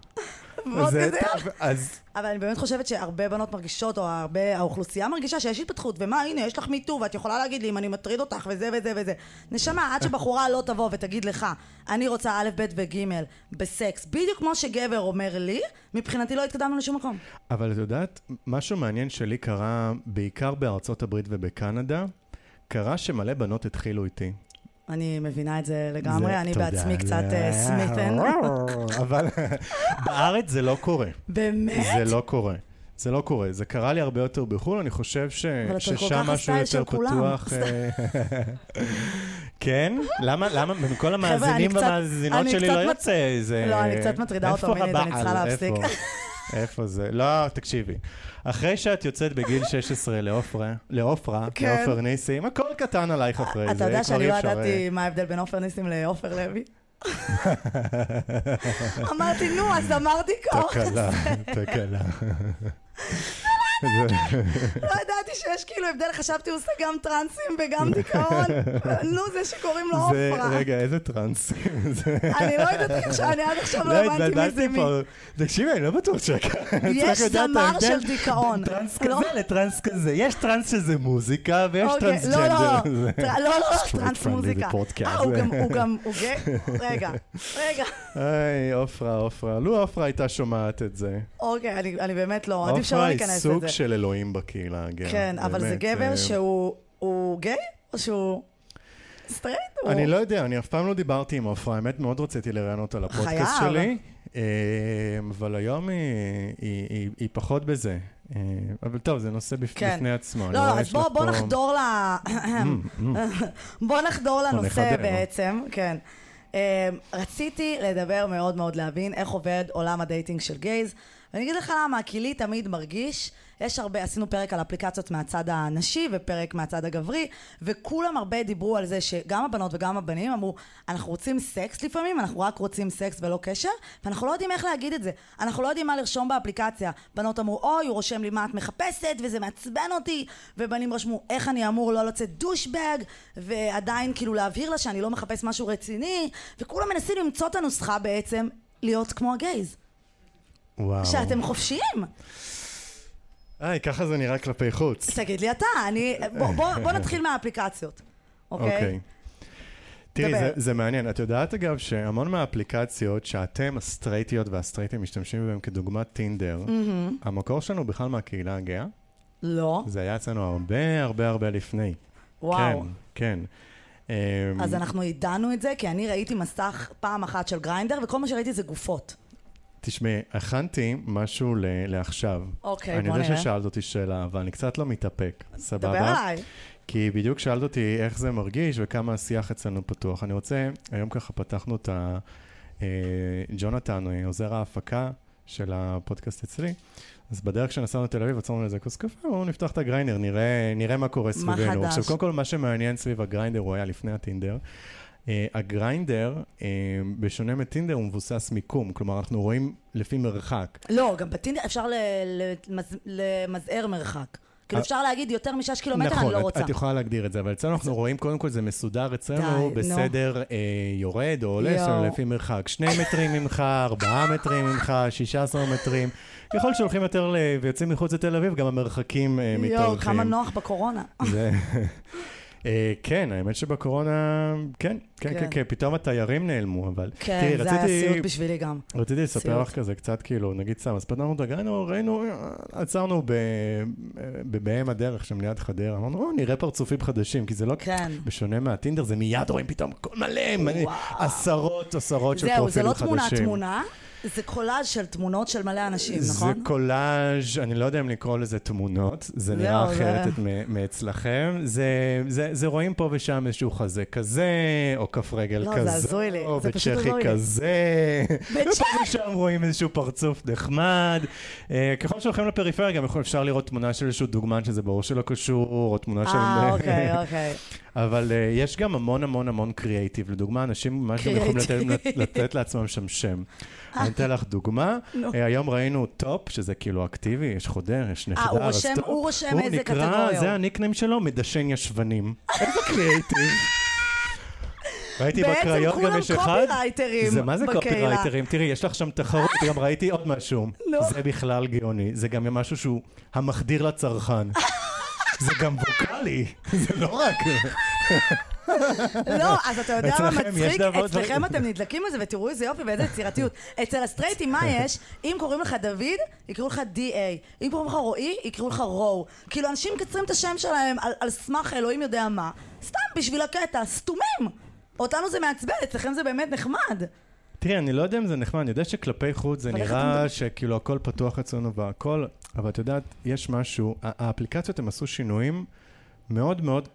[0.68, 1.50] מאוד זה כזה.
[1.60, 6.22] אז אבל אני באמת חושבת שהרבה בנות מרגישות, או הרבה, האוכלוסייה מרגישה שיש התפתחות, ומה,
[6.22, 9.14] הנה, יש לך מיטו, ואת יכולה להגיד לי אם אני מטריד אותך, וזה וזה וזה.
[9.52, 11.46] נשמה, עד שבחורה לא תבוא ותגיד לך,
[11.90, 13.04] אני רוצה א', ב' וג'
[13.52, 15.62] בסקס, בדיוק כמו שגבר אומר לי,
[15.94, 17.18] מבחינתי לא התקדמנו לשום מקום.
[17.52, 22.06] אבל את יודעת, משהו מעניין שלי קרה בעיקר בארצות הברית ובקנדה,
[22.68, 24.34] קרה שמלא בנות התחילו איתי.
[24.90, 28.18] אני מבינה את זה לגמרי, זה- אני תודה, בעצמי קצת אה, סמית'ן.
[29.04, 29.26] אבל
[30.06, 31.08] בארץ זה לא קורה.
[31.28, 31.84] באמת?
[31.98, 32.56] זה לא קורה.
[32.98, 33.52] זה לא קורה.
[33.52, 35.46] זה קרה לי הרבה יותר בחו"ל, אני חושב ש...
[35.80, 36.84] ששם משהו יותר.
[36.86, 37.48] פתוח.
[37.54, 37.90] אה,
[39.60, 39.98] כן?
[40.20, 40.48] למה?
[40.54, 40.74] למה?
[40.74, 43.66] מכל המאזינים והמאזינות שלי לא יוצא איזה...
[43.70, 45.34] לא, אני קצת מטרידה אותו מינית, אני צריכה?
[45.46, 45.74] להפסיק.
[46.54, 46.88] איפה?
[46.88, 47.10] זה?
[47.12, 47.96] לא, תקשיבי.
[48.44, 51.76] אחרי שאת יוצאת בגיל 16 לעופרה, לעופרה, כן.
[51.78, 53.72] לעופר ניסים, הכל קטן עלייך אחרי זה.
[53.72, 56.64] אתה יודע כבר שאני אי לא אפשר, ידעתי מה ההבדל בין עופר ניסים לעופר לוי?
[59.12, 60.64] אמרתי, נו, אז אמרתי דיכאון.
[60.70, 61.10] תקלה,
[61.46, 62.00] תקלה.
[64.84, 68.46] לא ידעתי שיש כאילו הבדל, חשבתי הוא עושה גם טרנסים וגם דיכאון.
[69.16, 70.50] נו, זה שקוראים לו עופרה.
[70.50, 71.52] רגע, איזה טראנס.
[72.06, 74.80] זה- אני לא יודעת אני עד עכשיו לא הבנתי מי זה מי.
[75.38, 76.78] תקשיבי, אני לא בטוח שככה.
[76.92, 78.64] יש זמר של דיכאון.
[78.66, 79.16] טראנס לא.
[79.20, 80.12] כזה לטראנס כזה.
[80.12, 82.60] יש טראנס שזה מוזיקה ויש אוקיי, טרנסג'נדר.
[82.86, 84.70] לא, לא, לא, לא, טרנס מוזיקה.
[85.06, 85.34] אה, הוא
[85.70, 86.38] גם, הוא גיי?
[86.80, 87.10] רגע,
[87.58, 87.84] רגע.
[88.16, 89.60] היי, עופרה, עופרה.
[89.60, 91.20] לו עופרה הייתה שומעת את זה.
[91.40, 93.76] אוקיי, אני באמת לא, עדיף שלא עופרה היא ניכנס סוג.
[93.78, 95.10] של אלוהים בקהילה הגאה.
[95.12, 97.56] כן, אבל זה באמת, גבר אה, שהוא הוא גיי?
[97.94, 98.42] או שהוא...
[99.30, 99.58] סטרייט.
[99.88, 103.00] אני לא יודע, אני אף פעם לא דיברתי עם עפרה, האמת מאוד רציתי לראיין אותה
[103.00, 103.28] לפודקאסט
[103.60, 103.72] חייב.
[103.72, 103.98] שלי,
[104.36, 104.42] אה,
[105.30, 105.98] אבל היום היא-
[106.62, 107.98] היא- היא היא פחות בזה.
[108.36, 108.42] אה,
[108.84, 109.96] אבל טוב, זה נושא בפ- כן.
[109.96, 110.46] בפני עצמו.
[110.52, 111.78] לא, לא, אז בוא, בוא פה- נחדור ל...
[113.82, 114.96] בוא נחדור לנושא.
[114.98, 115.98] בעצם, כן.
[117.14, 120.96] רציתי לדבר מאוד מאוד להבין איך עובד עולם ה dating של gays.
[121.34, 125.50] ואני אגיד לך למה, כי לי תמיד מרגיש, יש הרבה, עשינו פרק על אפליקציות מהצד
[125.50, 127.28] הנשי ופרק מהצד הגברי,
[127.62, 130.56] וכולם הרבה דיברו על זה שגם הבנות וגם הבנים אמרו,
[130.90, 133.70] אנחנו רוצים סקס לפעמים, אנחנו רק רוצים סקס ולא קשר,
[134.04, 135.12] ואנחנו לא יודעים איך להגיד את זה.
[135.40, 136.92] אנחנו לא יודעים מה לרשום באפליקציה.
[137.16, 140.26] בנות אמרו, אוי, הוא רושם לי מה את מחפשת, וזה מעצבן אותי,
[140.58, 142.98] ובנים רשמו, איך אני אמור לא לצאת דושבג,
[143.38, 148.48] ועדיין כאילו להבהיר לה שאני לא מחפש משהו רציני, וכולם מנסים למצוא את הנוסחה בעצם
[148.84, 149.76] להיות כמו הגייז.
[150.78, 151.06] וואו.
[151.06, 152.04] שאתם חופשיים.
[153.60, 155.10] היי, ככה זה נראה כלפי חוץ.
[155.20, 156.18] תגיד לי אתה, אני...
[156.38, 158.02] בוא, בוא, בוא נתחיל מהאפליקציות,
[158.52, 158.76] אוקיי?
[158.76, 159.00] אוקיי.
[160.14, 160.32] תראי.
[160.32, 161.10] זה, זה מעניין.
[161.10, 166.62] את יודעת, אגב, שהמון מהאפליקציות שאתם, הסטרייטיות והסטרייטים, משתמשים בהם כדוגמת טינדר,
[167.22, 168.86] המקור שלנו בכלל מהקהילה הגאה.
[169.44, 169.84] לא.
[169.88, 171.94] זה היה אצלנו הרבה הרבה הרבה לפני.
[172.42, 172.82] וואו.
[172.82, 173.40] כן, כן.
[174.10, 174.16] אמ,
[174.62, 178.28] אז אנחנו ידענו את זה, כי אני ראיתי מסך פעם אחת של גריינדר, וכל מה
[178.28, 179.16] שראיתי זה גופות.
[179.88, 182.42] תשמעי, הכנתי משהו ל- לעכשיו.
[182.64, 183.38] אוקיי, אני בוא יודע נראה.
[183.42, 185.44] ששאלת אותי שאלה, אבל אני קצת לא מתאפק.
[185.50, 186.00] דבר סבבה?
[186.20, 186.38] עליי.
[186.88, 190.24] כי בדיוק שאלת אותי איך זה מרגיש וכמה השיח אצלנו פתוח.
[190.24, 192.18] אני רוצה, היום ככה פתחנו את ה...
[192.82, 192.88] אה,
[193.58, 195.12] ג'ונתן, עוזר ההפקה
[195.46, 196.74] של הפודקאסט אצלי,
[197.32, 200.98] אז בדרך שנסענו לתל אביב, עצרנו לאיזה כוס קפה, בואו נפתח את הגריינדר, נראה, נראה
[200.98, 201.82] מה קורה מה סביבנו.
[201.84, 201.86] חדש?
[201.86, 204.58] עכשיו, קודם כל, מה שמעניין סביב הגריינדר, הוא היה לפני הטינדר.
[205.28, 206.62] Uh, הגריינדר, uh,
[207.20, 210.78] בשונה מטינדר, הוא מבוסס מיקום, כלומר, אנחנו רואים לפי מרחק.
[210.90, 211.86] לא, גם בטינדר אפשר
[213.06, 214.38] למזער מרחק.
[214.68, 216.60] כאילו אה, אפשר להגיד יותר משש קילומטר, נכון, אני לא רוצה.
[216.60, 220.44] את יכולה להגדיר את זה, אבל אצלנו אנחנו רואים, קודם כל זה מסודר אצלנו בסדר
[220.52, 220.58] אה,
[220.96, 221.78] יורד או עולה.
[221.78, 222.68] שלנו לפי מרחק.
[222.68, 226.10] שני מטרים ממך, ארבעה מטרים ממך, שישה עשר מטרים.
[226.54, 229.86] ככל שהולכים יותר ויוצאים מחוץ לתל אביב, גם המרחקים אה, מתארחים.
[229.86, 231.04] יואו, כמה נוח בקורונה.
[232.66, 234.10] אה, כן, האמת שבקורונה,
[234.80, 235.40] כן, כן, כן.
[235.40, 237.12] כן, כן, פתאום התיירים נעלמו, אבל...
[237.20, 238.80] כן, תראי, זה היה רציתי- סיוט בשבילי גם.
[238.96, 239.62] רציתי לספר סיוט.
[239.68, 242.24] לך כזה קצת, כאילו, נגיד סתם, אז את הגריינו, ראינו,
[242.72, 243.34] עצרנו ב-
[244.52, 247.76] ב- באם הדרך שם ליד חדרה, אמרנו, "או, נראה פרצופים חדשים, כי זה לא...
[247.80, 248.12] כן.
[248.26, 250.42] בשונה מהטינדר, זה מיד רואים פתאום מלא.
[251.20, 253.38] עשרות, עשרות של זהו, זה פרופילים לא חדשים.
[253.38, 253.84] תמונה-תמונה,
[254.24, 256.54] זה קולאז' של תמונות של מלא אנשים, זה נכון?
[256.64, 260.34] קולאז', אני לא יודע אם לקרוא לזה תמונות, זה זהו, נראה זה- אחרת
[260.68, 261.60] מאצלכם.
[261.64, 261.86] זה,
[262.28, 264.44] זה, זה רואים פה ושם איזשהו חזה כזה,
[264.98, 267.10] או כף רגל לא, זה כזה, הזוי לי, או זה בצ'כי.
[267.24, 267.72] כזה.
[268.52, 271.22] ופה ושם רואים איזשהו פרצוף נחמד.
[271.72, 275.66] אה, ככל שהולכים לפריפריה, גם אפשר לראות תמונה של איזשהו דוגמן שזה ברור שלא קשור,
[275.66, 276.38] או תמונה של...
[276.38, 277.54] אה, אוקיי, אוקיי.
[277.98, 280.32] אבל uh, יש גם המון המון המון קריאייטיב.
[280.32, 281.58] לדוגמה, אנשים ממש גם יכולים
[281.90, 282.18] לתת.
[282.18, 283.44] לתת לעצמם שם שם.
[283.96, 284.98] אני אתן לך דוגמה.
[285.14, 285.30] נו.
[285.30, 288.64] uh, היום ראינו top, שזה כאילו אקטיבי, יש חודר, יש נחדר.
[288.64, 289.06] אז top.
[289.06, 290.54] הוא רושם איזה נקרא, קטגוריה זה הוא.
[290.56, 292.34] ה nickname שלו, מדשן ישבנים.
[292.62, 293.38] איזה קריאייטיב.
[295.20, 296.62] ראיתי בעצם בקריות גם כולם יש אחד.
[296.68, 297.66] קופירייטרים זה מה זה.
[297.74, 298.46] קופירייטרים?
[298.46, 300.68] תראי, יש לך שם תחרות, גם ראיתי עוד משהו.
[301.10, 302.12] זה בכלל גאוני.
[302.14, 303.02] זה גם משהו שהוא
[303.34, 304.48] המחדיר לצרכן.
[305.40, 307.36] זה גם ווקאלי, זה לא רק...
[309.40, 310.82] לא, אז אתה יודע מה מצחיק?
[310.82, 313.52] אצלכם אתם נדלקים על זה, ותראו איזה יופי ואיזה יצירתיות.
[313.84, 315.00] אצל הסטרייטים מה יש?
[315.24, 316.20] אם קוראים לך דוד,
[316.50, 317.62] יקראו לך DA.
[317.62, 319.26] אם קוראים לך רועי, יקראו לך רו.
[319.50, 322.52] כאילו, אנשים מקצרים את השם שלהם על סמך אלוהים יודע מה.
[322.84, 324.50] סתם בשביל הקטע, סתומים.
[325.00, 327.04] אותנו זה מעצבן, אצלכם זה באמת נחמד.
[327.60, 330.98] תראי, אני לא יודע אם זה נחמד, אני יודע שכלפי חוץ זה נראה שכאילו הכל
[331.02, 335.66] פתוח אצלנו והכל, אבל את יודעת, יש משהו, האפליקציות הם עשו שינויים
[336.30, 336.90] מאוד מאוד,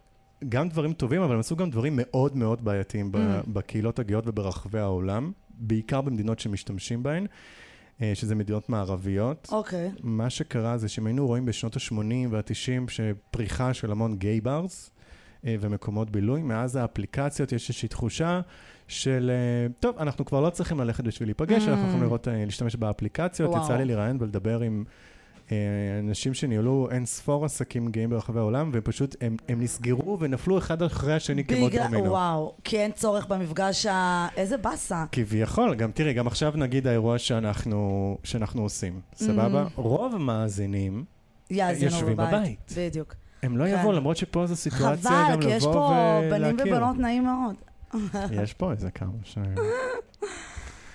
[0.49, 3.19] גם דברים טובים, אבל הם עשו גם דברים מאוד מאוד בעייתיים Mm.
[3.47, 7.27] בקהילות הגאות וברחבי העולם, בעיקר במדינות שמשתמשים בהן,
[8.03, 9.49] אה, שזה מדינות מערביות.
[9.53, 9.91] אוקיי.
[10.03, 11.95] מה שקרה זה שאם היינו רואים בשנות ה-80
[12.31, 14.91] וה-90 שפריחה של המון גיי ברס
[15.47, 18.41] אה, ומקומות בילוי, מאז האפליקציות יש איזושהי תחושה
[18.93, 21.69] של, אה, טוב, אנחנו כבר לא צריכים ללכת בשביל להיפגש, Mm.
[21.69, 23.51] אנחנו יכולים לראות, אה, להשתמש באפליקציות.
[23.51, 23.65] וואו.
[23.65, 24.85] יצא לי לראיין ולדבר עם
[25.53, 25.57] אה,
[26.01, 31.15] אנשים שניהלו אין ספור עסקים גאים ברחבי העולם, ופשוט הם, הם נסגרו ונפלו אחד אחרי
[31.15, 32.11] השני כמו דומינו.
[32.11, 34.29] וואו, כי אין צורך במפגש ה...
[34.37, 35.05] איזה באסה.
[35.13, 39.65] כביכול, גם תראי, גם עכשיו נגיד האירוע שאנחנו, שאנחנו עושים, סבבה?
[39.67, 39.81] Mm.
[39.81, 41.05] רוב המאזינים,
[41.51, 42.29] יושבים בבית.
[42.33, 42.73] בבית.
[42.77, 43.15] בדיוק.
[43.43, 43.71] הם לא כן.
[43.79, 46.57] יבואו, למרות שפה זו סיטואציה חבל, גם כי יש לבוא פה ולהכיר.
[46.65, 47.55] בנים ובנות נעים מאוד.
[48.43, 49.39] יש פה איזה כמה ש...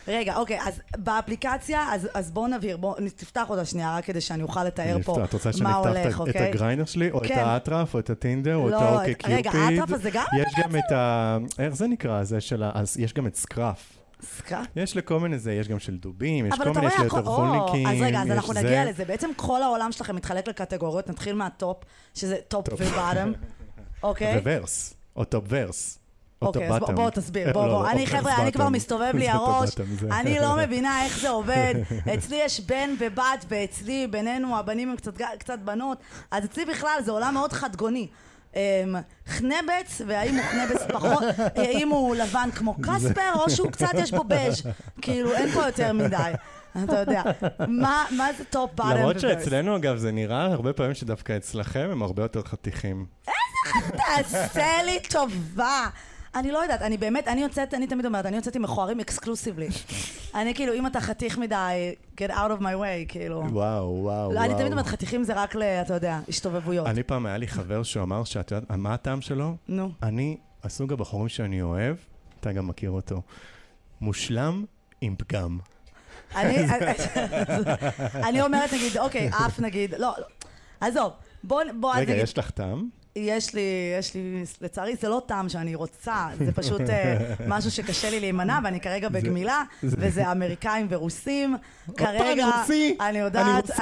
[0.07, 4.43] רגע, אוקיי, אז באפליקציה, אז, אז בואו נבהיר, בואו תפתח אותה שנייה, רק כדי שאני
[4.43, 5.25] אוכל לתאר פה אפתח.
[5.25, 6.49] את רוצה שאני מה אפתח הולך, את- אוקיי?
[6.49, 7.39] את הגריינדר שלי, או את כן.
[7.39, 9.79] האטרף, או את הטינדר, או את לא, האוקיי את- רגע, קיופיד?
[9.79, 11.37] האטרף הזה גם יש גם את ה...
[11.59, 12.23] איך זה נקרא?
[12.23, 12.71] זה של ה...
[12.73, 13.93] אז יש גם את סקראפ.
[14.21, 14.67] סקאט?
[14.75, 17.29] יש לכל מיני זה, יש גם של דובים, יש כל מיני, רואה, יש הכל- יותר
[17.29, 18.61] או, חולניקים, אז רגע, אז אנחנו זה.
[18.61, 19.05] נגיע לזה.
[19.05, 21.77] בעצם כל העולם שלכם מתחלק לקטגוריות, נתחיל מה top,
[22.13, 22.67] שזה top.
[22.77, 23.33] ו bottom,
[24.03, 24.37] אוקיי?
[24.37, 25.99] vers, או top vers.
[26.41, 27.83] או אוקיי, אז בוא- תסביר, בוא, לא, בוא.
[27.83, 28.69] לא, אני, חבר'ה, אני כבר.
[28.69, 29.69] מסתובב לי הראש,
[30.11, 31.73] אני לא מבינה איך זה עובד.
[32.13, 35.97] אצלי יש בן ובת, ואצלי, בינינו, הבנים הם קצת, קצת בנות,
[36.31, 38.07] אז אצלי בכלל זה עולם מאוד חדגוני.
[38.55, 38.59] אמ,
[39.27, 41.23] חנבץ, והאם הוא חנבץ פחות,
[41.63, 44.63] האם הוא לבן כמו קספר, או שהוא קצת יש בו בז',
[45.01, 46.31] כאילו אין פה יותר מדי,
[46.83, 47.21] אתה יודע.
[47.67, 52.01] מה, מה זה top bottom למרות שאצלנו, אגב, זה נראה הרבה פעמים שדווקא אצלכם הם
[52.01, 53.05] הרבה יותר חתיכים.
[53.91, 55.85] תעשה לי טובה.
[56.39, 59.67] אני לא יודעת, אני באמת, אני יוצאת, אני תמיד אומרת, אני יוצאת עם מכוערים exclusively.
[60.35, 63.43] אני כאילו, אם אתה חתיך מדי, get out of my way, כאילו.
[63.51, 64.71] וואו, וואו, לא, אני תמיד וואו.
[64.71, 65.63] אומרת, חתיכים זה רק ל...
[65.63, 66.87] אתה יודע, השתובבויות.
[66.87, 69.55] אני פעם היה לי חבר שהוא אמר שאת יודעת, מה הטעם שלו?
[69.67, 69.91] נו.
[70.03, 71.95] אני, הסוג הבחורים שאני אוהב,
[72.39, 73.21] אתה גם מכיר אותו,
[74.01, 74.65] מושלם
[75.01, 75.59] עם פגם.
[76.35, 80.25] אני אומרת, נגיד, אוקיי, אף נגיד, לא, לא.
[80.81, 81.11] עזוב,
[81.43, 82.89] בוא, בוא, רגע, יש לך טעם?
[83.17, 83.61] יש לי,
[83.99, 88.59] יש לי, לצערי זה לא טעם שאני רוצה, זה פשוט אה, משהו שקשה לי להימנע,
[88.63, 91.55] ואני כרגע בגמילה, וזה אמריקאים ורוסים.
[91.97, 92.45] כרגע,
[92.99, 93.79] אני יודעת.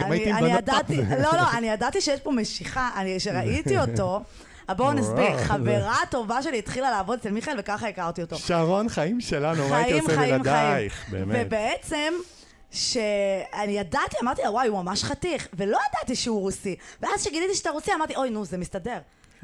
[0.00, 0.96] אני, אני, ידעתי.
[0.96, 4.20] לא, לא, אני ידעתי שיש פה משיכה, אני, שראיתי אותו,
[4.76, 8.36] בואו נסביר, חברה טובה שלי התחילה לעבוד אצל מיכאל וככה הכרתי אותו.
[8.38, 11.04] שרון, חיים שלנו, מה הייתי עושה בלעדייך?
[11.10, 11.46] באמת.
[11.46, 12.12] ובעצם,
[12.74, 16.76] שאני ידעתי, אמרתי לה, וואי, הוא ממש חתיך, ולא ידעתי שהוא רוסי.
[17.00, 18.98] ואז כשגיליתי שאתה רוסי, אמרתי, אוי, נו, זה מסתדר.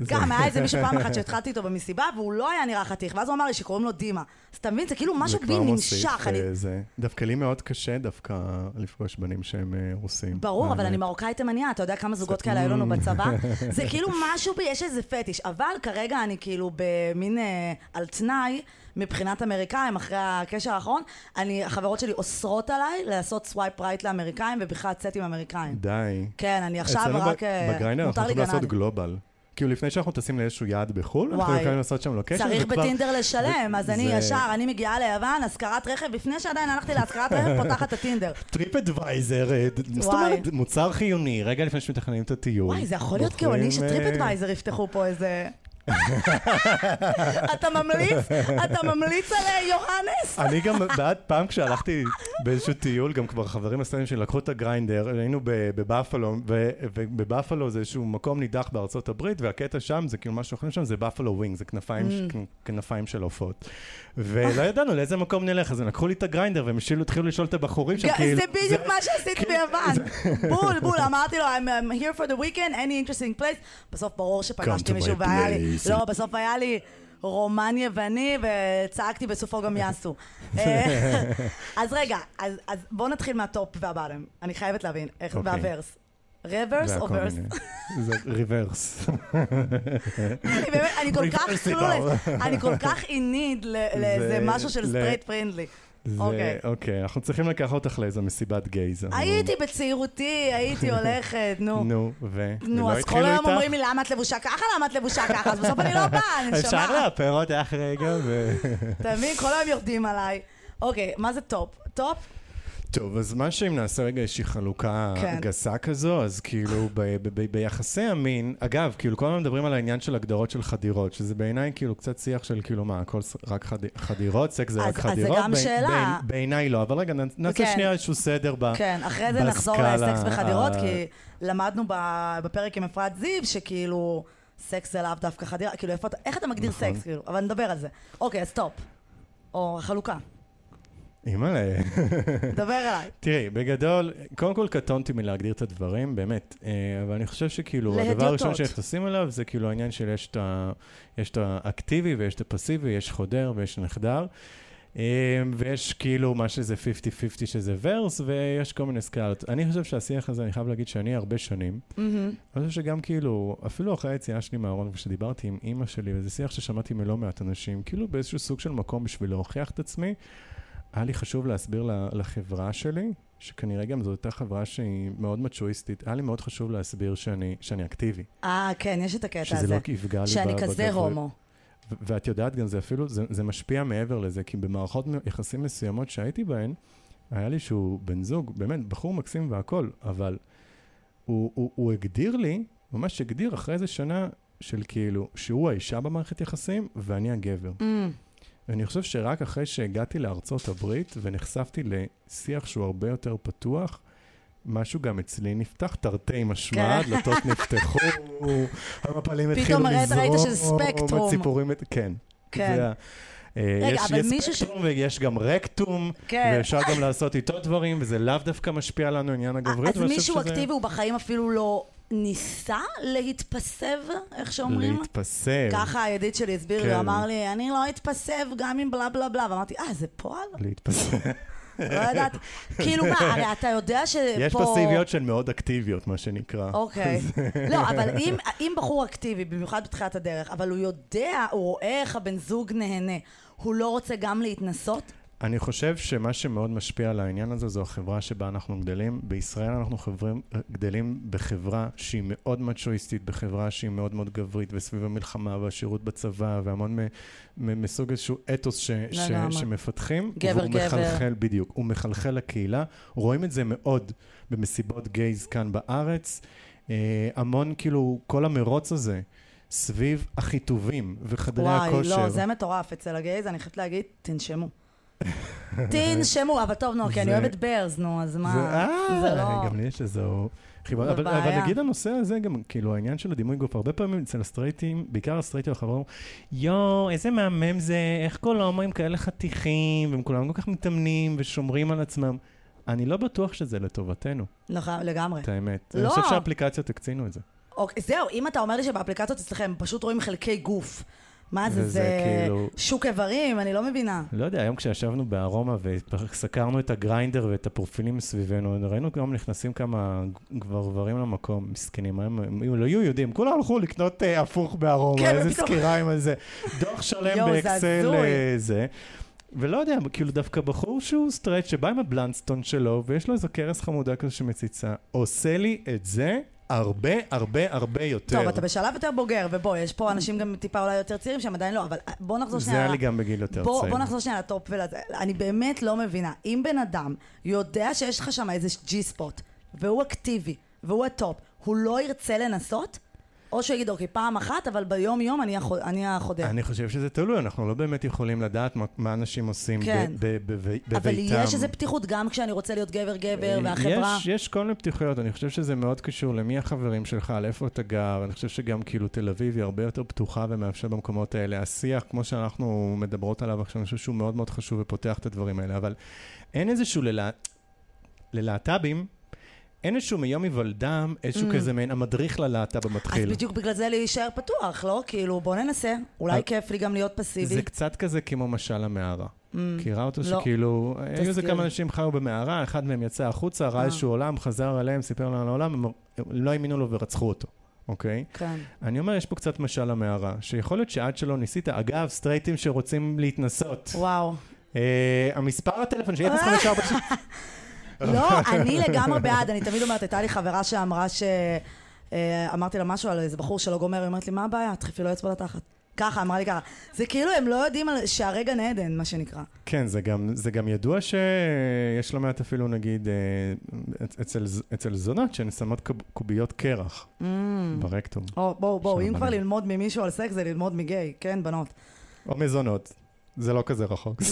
[0.07, 3.29] גם היה איזה מישהו פעם אחת שהתחלתי איתו במסיבה, והוא לא היה נראה חתיך, ואז
[3.29, 4.23] הוא אמר לי שקוראים לו דימה.
[4.53, 6.27] אז אתה מבין, זה כאילו משהו בי נמשך.
[6.27, 6.83] אה, זה.
[6.99, 8.35] דווקא לי מאוד קשה דווקא
[8.77, 10.41] לפגוש בנים שהם אה, רוסים.
[10.41, 10.87] ברור, אבל.
[10.87, 13.25] אני מרוקאית תימניה, אתה יודע כמה זוגות כאלה היו לנו בצבא?
[13.77, 15.41] זה כאילו משהו בי, יש איזה פטיש.
[15.41, 18.63] אבל כרגע אני כאילו במין אה, על תנאי,
[18.97, 21.03] מבחינת אמריקאים, אחרי הקשר האחרון,
[21.37, 25.75] אני, החברות שלי אוסרות עליי לעשות swipe right לאמריקאים, ובכלל לצאת עם אמריקאים.
[25.75, 26.27] די.
[26.39, 27.43] כן, אני עכשיו רק...
[27.43, 28.65] ב- בגריינדר אנחנו יכולים לעשות.
[28.65, 29.17] global.
[29.61, 31.61] כאילו לפני שאנחנו טסים לאיזשהו יעד בחו"ל, אנחנו וואי.
[31.61, 32.45] יכולים לעשות שם לוקיישן.
[32.49, 36.71] צריך וכבר- בטינדר לשלם, אז אני זה- ישר, אני מגיעה ליוון, השכרת רכב, לפני שעדיין
[36.71, 38.33] הלכתי להשכרת רכב, פותחת את הטינדר.
[38.51, 39.69] TripAdvisor, אה,
[40.01, 40.15] זאת.
[40.15, 42.67] אומרת, מוצר חיוני, רגע לפני שמתכננים את הטיול.
[42.67, 45.49] וואי, זה יכול להיות גאוני ש Trip אה, Advisor יפתחו פה איזה...
[47.55, 48.19] אתה ממליץ?
[48.65, 50.39] אתה ממליץ על אה, יוהנס?
[50.39, 52.05] אני גם בעד פעם כשהלכתי
[52.45, 58.05] באיזשהו טיול, גם כבר חברים הסטודנטים שלי לקחו את הגריינדר, היינו בבאפלו, ובבאפלו זה איזשהו
[58.07, 61.65] מקום נידח בארצות הברית, והקטע שם זה כאילו מה שאוכלים שם זה buffalo wing, זה
[61.65, 62.07] כנפיים,
[63.05, 63.07] Mm.
[63.07, 63.69] של עופות.
[64.17, 67.55] ולא ידענו לאיזה מקום נלך, אז הם לקחו לי את הגריינדר והם התחילו לשאול את
[67.55, 68.37] הבחורים שם, כאילו...
[68.37, 70.07] זה בדיוק מה שעשיתי כן, ביוון.
[70.49, 73.57] בול, בול, אמרתי לו, I'm here for the weekend, any interesting place.
[73.93, 75.70] בסוף ברור שפגשתי מישהו והיה לי.
[75.91, 76.79] לא, בסוף היה לי
[77.23, 80.15] רומן יווני, וצעקתי בסופו גם יאסו.
[80.59, 81.23] אה,
[81.77, 84.25] אז רגע, אז אז בואו נתחיל מה top וה bottom.
[84.43, 85.53] אני חייבת להבין, איך, אוקיי.
[85.53, 85.97] וה vers.
[86.45, 87.35] reverse או vers?
[88.07, 89.07] זה reverse.
[91.03, 91.45] אני כל כך.
[91.65, 95.67] clueless, אני כל כך I need לאיזה זה- משהו של straight friendly.
[96.05, 96.59] זה, אוקיי.
[96.65, 99.07] אוקיי, אנחנו צריכים לקחת אותך לאיזו מסיבת gays.
[99.13, 101.85] הייתי בצעירותי, הייתי הולכת, נו.
[101.85, 102.55] נו, ו...
[102.63, 103.47] נו, אז כל היום?
[103.47, 106.21] אומרים לי למה את לבושה ככה, למה את לבושה ככה, אז בסוף אני לא באה,
[106.41, 106.91] אני אפשר שומעת.
[106.91, 108.53] לאפר אותך רגע ו...
[109.01, 109.37] אתה מבין?
[109.37, 110.41] כל היום יורדים עליי.
[110.83, 111.69] אוקיי, מה זה top?
[111.95, 112.17] top?
[112.91, 115.39] טוב, אז מה שאם נעשה רגע איזושהי חלוקה כן.
[115.41, 119.75] גסה כזו, אז כאילו ב- ב- ב- ביחסי המין, אגב, כאילו כל הזמן מדברים על
[119.75, 123.65] העניין של הגדרות של חדירות, שזה בעיניי כאילו קצת שיח של כאילו מה, הכל רק
[123.65, 125.39] חד- חדירות, סקס זה אז- רק אז זה חדירות?
[125.39, 126.19] גם ב- שאלה.
[126.23, 127.71] ב- בעיניי לא, אבל רגע, נעשה כן.
[127.73, 128.75] שנייה איזשהו סדר ב...
[128.75, 131.07] כן, אחרי זה נחזור בסקאלה לסקס בחדירות, ה- כי
[131.41, 134.25] למדנו ב- בפרק עם אפרת זיו, שכאילו,
[134.59, 136.89] סקס זה לאו דווקא חדירה, כאילו, איפה אתה- איך אתה מגדיר נכון.
[136.95, 137.89] סקס, כאילו, אבל נדבר על זה.
[138.21, 138.73] אוקיי, אז top.
[139.55, 140.17] או חלוקה.
[141.27, 141.77] אימא'לה.
[142.55, 143.11] דבר אליי.
[143.21, 146.71] תראי, בגדול, קודם כל קטונתי מלהגדיר את הדברים, באמת, אה,
[147.03, 148.27] אבל אני חושב שכאילו, הדבר.
[148.27, 150.09] הראשון שנכנסים אליו זה כאילו העניין של
[151.19, 154.27] יש את האקטיבי ויש את הפסיבי, יש חודר ויש נחדר,
[154.97, 159.45] אה, ויש כאילו מה שזה 50-50 שזה ורס, ויש כל מיני סקאלות.
[159.49, 162.33] אני חושב שהשיח הזה, אני חייב להגיד שאני הרבה שנים, מהמם.
[162.57, 166.51] אני חושב שגם כאילו, אפילו אחרי היציאה שלי מהארון, כשדיברתי עם אימא שלי, וזה שיח
[166.51, 170.15] ששמעתי מלא מעט אנשים, כאילו באיזשהו סוג של מקום בשביל להוכיח את עצמי,
[170.93, 176.15] היה לי חשוב להסביר לחברה שלי, שכנראה גם זו אותה חברה שהיא מאוד מצ'ואיסטית, היה
[176.15, 178.25] לי מאוד חשוב להסביר שאני, שאני אקטיבי.
[178.45, 179.75] אה, כן, יש את הקטע שזה הזה.
[179.75, 180.95] לא יפגע לי שאני כזה בגבריות.
[180.95, 181.31] הומו.
[182.03, 186.45] ואת יודעת גם, זה אפילו, זה, זה משפיע מעבר לזה, כי במערכות יחסים מסוימות שהייתי
[186.45, 186.75] בהן,
[187.31, 190.39] היה לי שהוא בן זוג, באמת, בחור מקסים והכול, אבל
[191.25, 194.29] הוא, הוא, הוא הגדיר לי, ממש הגדיר אחרי איזה שנה
[194.61, 197.73] של כאילו, שהוא האישה במערכת יחסים ואני הגבר.
[197.79, 197.85] Mm.
[198.71, 204.01] ואני חושב שרק אחרי שהגעתי לארצות הברית ונחשפתי לשיח שהוא הרבה יותר פתוח,
[204.67, 207.11] משהו גם אצלי נפתח, תרתי משמע, כן.
[207.11, 207.99] דלתות נפתחו,
[209.05, 210.07] המפלים התחילו לזרום.
[210.07, 211.27] פתאום ראית של ספקטרום.
[211.27, 212.13] הציפורים, כן.
[212.53, 212.93] כן.
[213.57, 214.63] אה, רגע, יש, אבל מישהו ש...
[214.83, 216.53] ויש גם רקטום, כן.
[216.57, 219.97] ואפשר גם לעשות איתו דברים, וזה לאו דווקא משפיע לנו עניין הגברית.
[219.97, 220.51] אז מישהו שזה...
[220.51, 223.99] אקטיבי הוא בחיים אפילו לא ניסה להתפסב,
[224.37, 224.99] איך שאומרים?
[225.01, 225.69] להתפסב.
[225.73, 226.87] ככה הידיד שלי הסביר כן.
[226.87, 230.07] לי, הוא אמר לי, אני לא אתפסב גם עם בלה בלה בלה, ואמרתי, אה, זה
[230.17, 230.49] פועל?
[230.59, 231.17] להתפסב.
[231.79, 232.33] לא יודעת.
[232.77, 234.19] כאילו מה, הרי אתה יודע שפה...
[234.19, 236.71] יש פסיביות שהן מאוד אקטיביות, מה שנקרא.
[236.73, 237.21] אוקיי.
[237.73, 242.17] לא, אבל אם, אם בחור אקטיבי, במיוחד בתחילת הדרך, אבל הוא יודע, הוא רואה איך
[242.17, 243.19] הבן זוג נהנה,
[243.57, 245.13] הוא לא רוצה גם להתנסות?
[245.43, 249.21] אני חושב שמה שמאוד משפיע על העניין הזה זו החברה שבה אנחנו גדלים.
[249.23, 250.41] בישראל אנחנו חברים,
[250.73, 256.99] גדלים בחברה שהיא מאוד מצ'ואיסטית, בחברה שהיא מאוד מאוד גברית, וסביב המלחמה והשירות בצבא, והמון
[257.57, 260.33] מסוג איזשהו אתוס ש, ש, שמפתחים.
[260.39, 260.87] גבר גבר.
[260.87, 262.85] מחלחל, בדיוק, הוא מחלחל לקהילה.
[263.15, 264.13] רואים את זה מאוד
[264.51, 266.41] במסיבות גייז כאן בארץ.
[266.91, 269.21] אה, המון, כאילו, כל המרוץ הזה.
[269.71, 272.15] סביב החיטובים וחדרי וואי, הכושר.
[272.15, 272.93] וואי, לא, זה מטורף.
[272.93, 274.69] אצל הגייז, אני חייבת להגיד, תנשמו.
[275.91, 278.89] תנשמו, אבל טוב, נו, כי אני אוהבת ברז, נו, אז מה,
[279.21, 279.67] זה לא...
[279.67, 280.49] גם לי יש איזו
[280.85, 285.07] חיבה, אבל נגיד הנושא הזה, גם כאילו העניין של הדימוי גוף, הרבה פעמים אצל הסטרייטים,
[285.09, 286.07] בעיקר הסטרייטים החברות,
[286.53, 291.91] יואו, איזה מהמם זה, איך כל ההומואים כאלה חתיכים, והם כולם כל כך מתאמנים ושומרים
[291.91, 292.37] על עצמם.
[292.89, 294.45] אני לא בטוח שזה לטובתנו.
[294.69, 295.41] נכון, לגמרי.
[295.41, 295.95] את האמת.
[295.95, 296.01] לא.
[296.01, 297.41] אני חושב שהאפליקציות הקצינו את זה.
[297.77, 301.05] אוקיי, זהו, אם אתה אומר לי שבאפליקציות אצלכם פשוט רואים חלקי גוף.
[301.53, 302.69] מה זה, זה כאילו...
[302.77, 303.61] שוק איברים?
[303.61, 304.23] אני לא מבינה.
[304.33, 310.23] לא יודע, היום כשישבנו בארומה וסקרנו את הגריינדר ואת הפרופילים מסביבנו, ראינו גם נכנסים כמה
[310.53, 315.37] גברברים למקום, מסכנים, הם, הם לא היו יודעים, כולם הלכו לקנות uh, הפוך בארומה, כן,
[315.37, 316.35] איזה סקירה עם איזה
[316.81, 318.87] דוח שלם באקסל אה, זה.
[319.53, 323.49] ולא יודע, כאילו דווקא בחור שהוא סטרייט שבא עם ה Blundstone שלו, ויש לו איזו
[323.53, 328.39] כרס חמודה כזו שמציצה, עושה לי את זה הרבה, הרבה, הרבה יותר.
[328.39, 331.55] טוב, אתה בשלב יותר בוגר, ובוא, יש פה אנשים גם טיפה אולי יותר צעירים שהם
[331.55, 332.77] עדיין לא, אבל בוא נחזור שנייה...
[332.77, 333.93] זה היה לי גם בגיל יותר בוא, צעיר.
[333.93, 334.99] בוא נחזור שנייה ל top ולזה.
[335.21, 336.33] אני באמת לא מבינה.
[336.45, 339.41] אם בן אדם יודע שיש לך שם איזה G spot,
[339.75, 340.55] והוא אקטיבי,
[340.85, 342.99] והוא ה top, הוא לא ירצה לנסות?
[343.53, 346.47] או שהוא יגיד, אוקיי, פעם אחת, אבל ביום-יום אני, החוד, אני החודר.
[346.47, 350.13] אני חושב שזה תלוי, אנחנו לא באמת יכולים לדעת מה, מה אנשים עושים כן.
[350.19, 350.97] בביתם.
[350.97, 354.17] אבל יש איזו פתיחות, גם כשאני רוצה להיות גבר-גבר, אה, והחברה...
[354.21, 357.67] יש, יש כל מיני פתיחויות, אני חושב שזה מאוד קשור למי החברים שלך, על איפה
[357.67, 361.63] אתה גר, אני חושב שגם כאילו תל אביב היא הרבה יותר פתוחה ומאפשר במקומות האלה.
[361.63, 365.61] השיח, כמו שאנחנו מדברות עליו עכשיו, אני חושב שהוא מאוד מאוד חשוב ופותח את הדברים
[365.61, 365.95] האלה, אבל
[366.55, 367.31] אין איזשהו ללה...
[369.81, 371.55] ללהט"בים, אין איזשהו מיום היוולדם, איזשהו mm.
[371.55, 373.23] כזה מעין המדריך ללהט"ב המתחיל.
[373.23, 375.03] אז בדיוק בגלל זה להישאר פתוח, לא?
[375.07, 375.95] כאילו, בוא ננסה.
[376.21, 377.47] אולי כיף לי גם להיות פסיבי.
[377.47, 379.27] זה קצת כזה כמו משל המערה.
[379.27, 379.59] Mm.
[379.59, 380.41] מכירה אותו לא.
[380.41, 383.85] שכאילו, היו איזה כמה אנשים חיו במערה, אחד מהם יצא החוצה, ראה אה.
[383.85, 385.93] איזשהו עולם, חזר אליהם, סיפר לנו על העולם, הם
[386.31, 387.49] לא האמינו לו ורצחו אותו.
[387.89, 388.25] אוקיי?
[388.35, 388.57] כן.
[388.83, 393.19] אני אומר, יש פה קצת משל המערה, שיכול להיות שעד שלא ניסית, אגב, סטרייטים שרוצים
[393.19, 393.91] להתנסות.
[393.95, 394.35] וואו.
[394.77, 396.83] אה, המספר הטלפון שלי 054...
[398.01, 401.23] לא, אני לגמרי בעד, אני תמיד אומרת, הייתה לי חברה שאמרה ש...
[402.13, 404.77] אה, אמרתי לה משהו על איזה בחור שלא גומר, היא אומרת לי, מה הבעיה?
[404.77, 405.63] תחפי לו אצבע לתחת.
[405.97, 406.59] ככה, אמרה לי ככה.
[406.95, 409.43] זה כאילו הם לא יודעים על שהרגע נעדן, מה שנקרא.
[409.67, 413.13] כן, זה גם, זה גם ידוע שיש לא מעט אפילו, נגיד, אה,
[414.21, 417.25] אצל, אצל זונות שהן שמות קוביות קרח mm.
[417.79, 418.23] ברקטום.
[418.37, 421.69] או, בואו, בואו, אם כבר ללמוד ממישהו על סקס זה ללמוד מגיי, כן, בנות.
[422.29, 422.93] או מזונות.
[423.37, 424.23] זה לא כזה רחוק.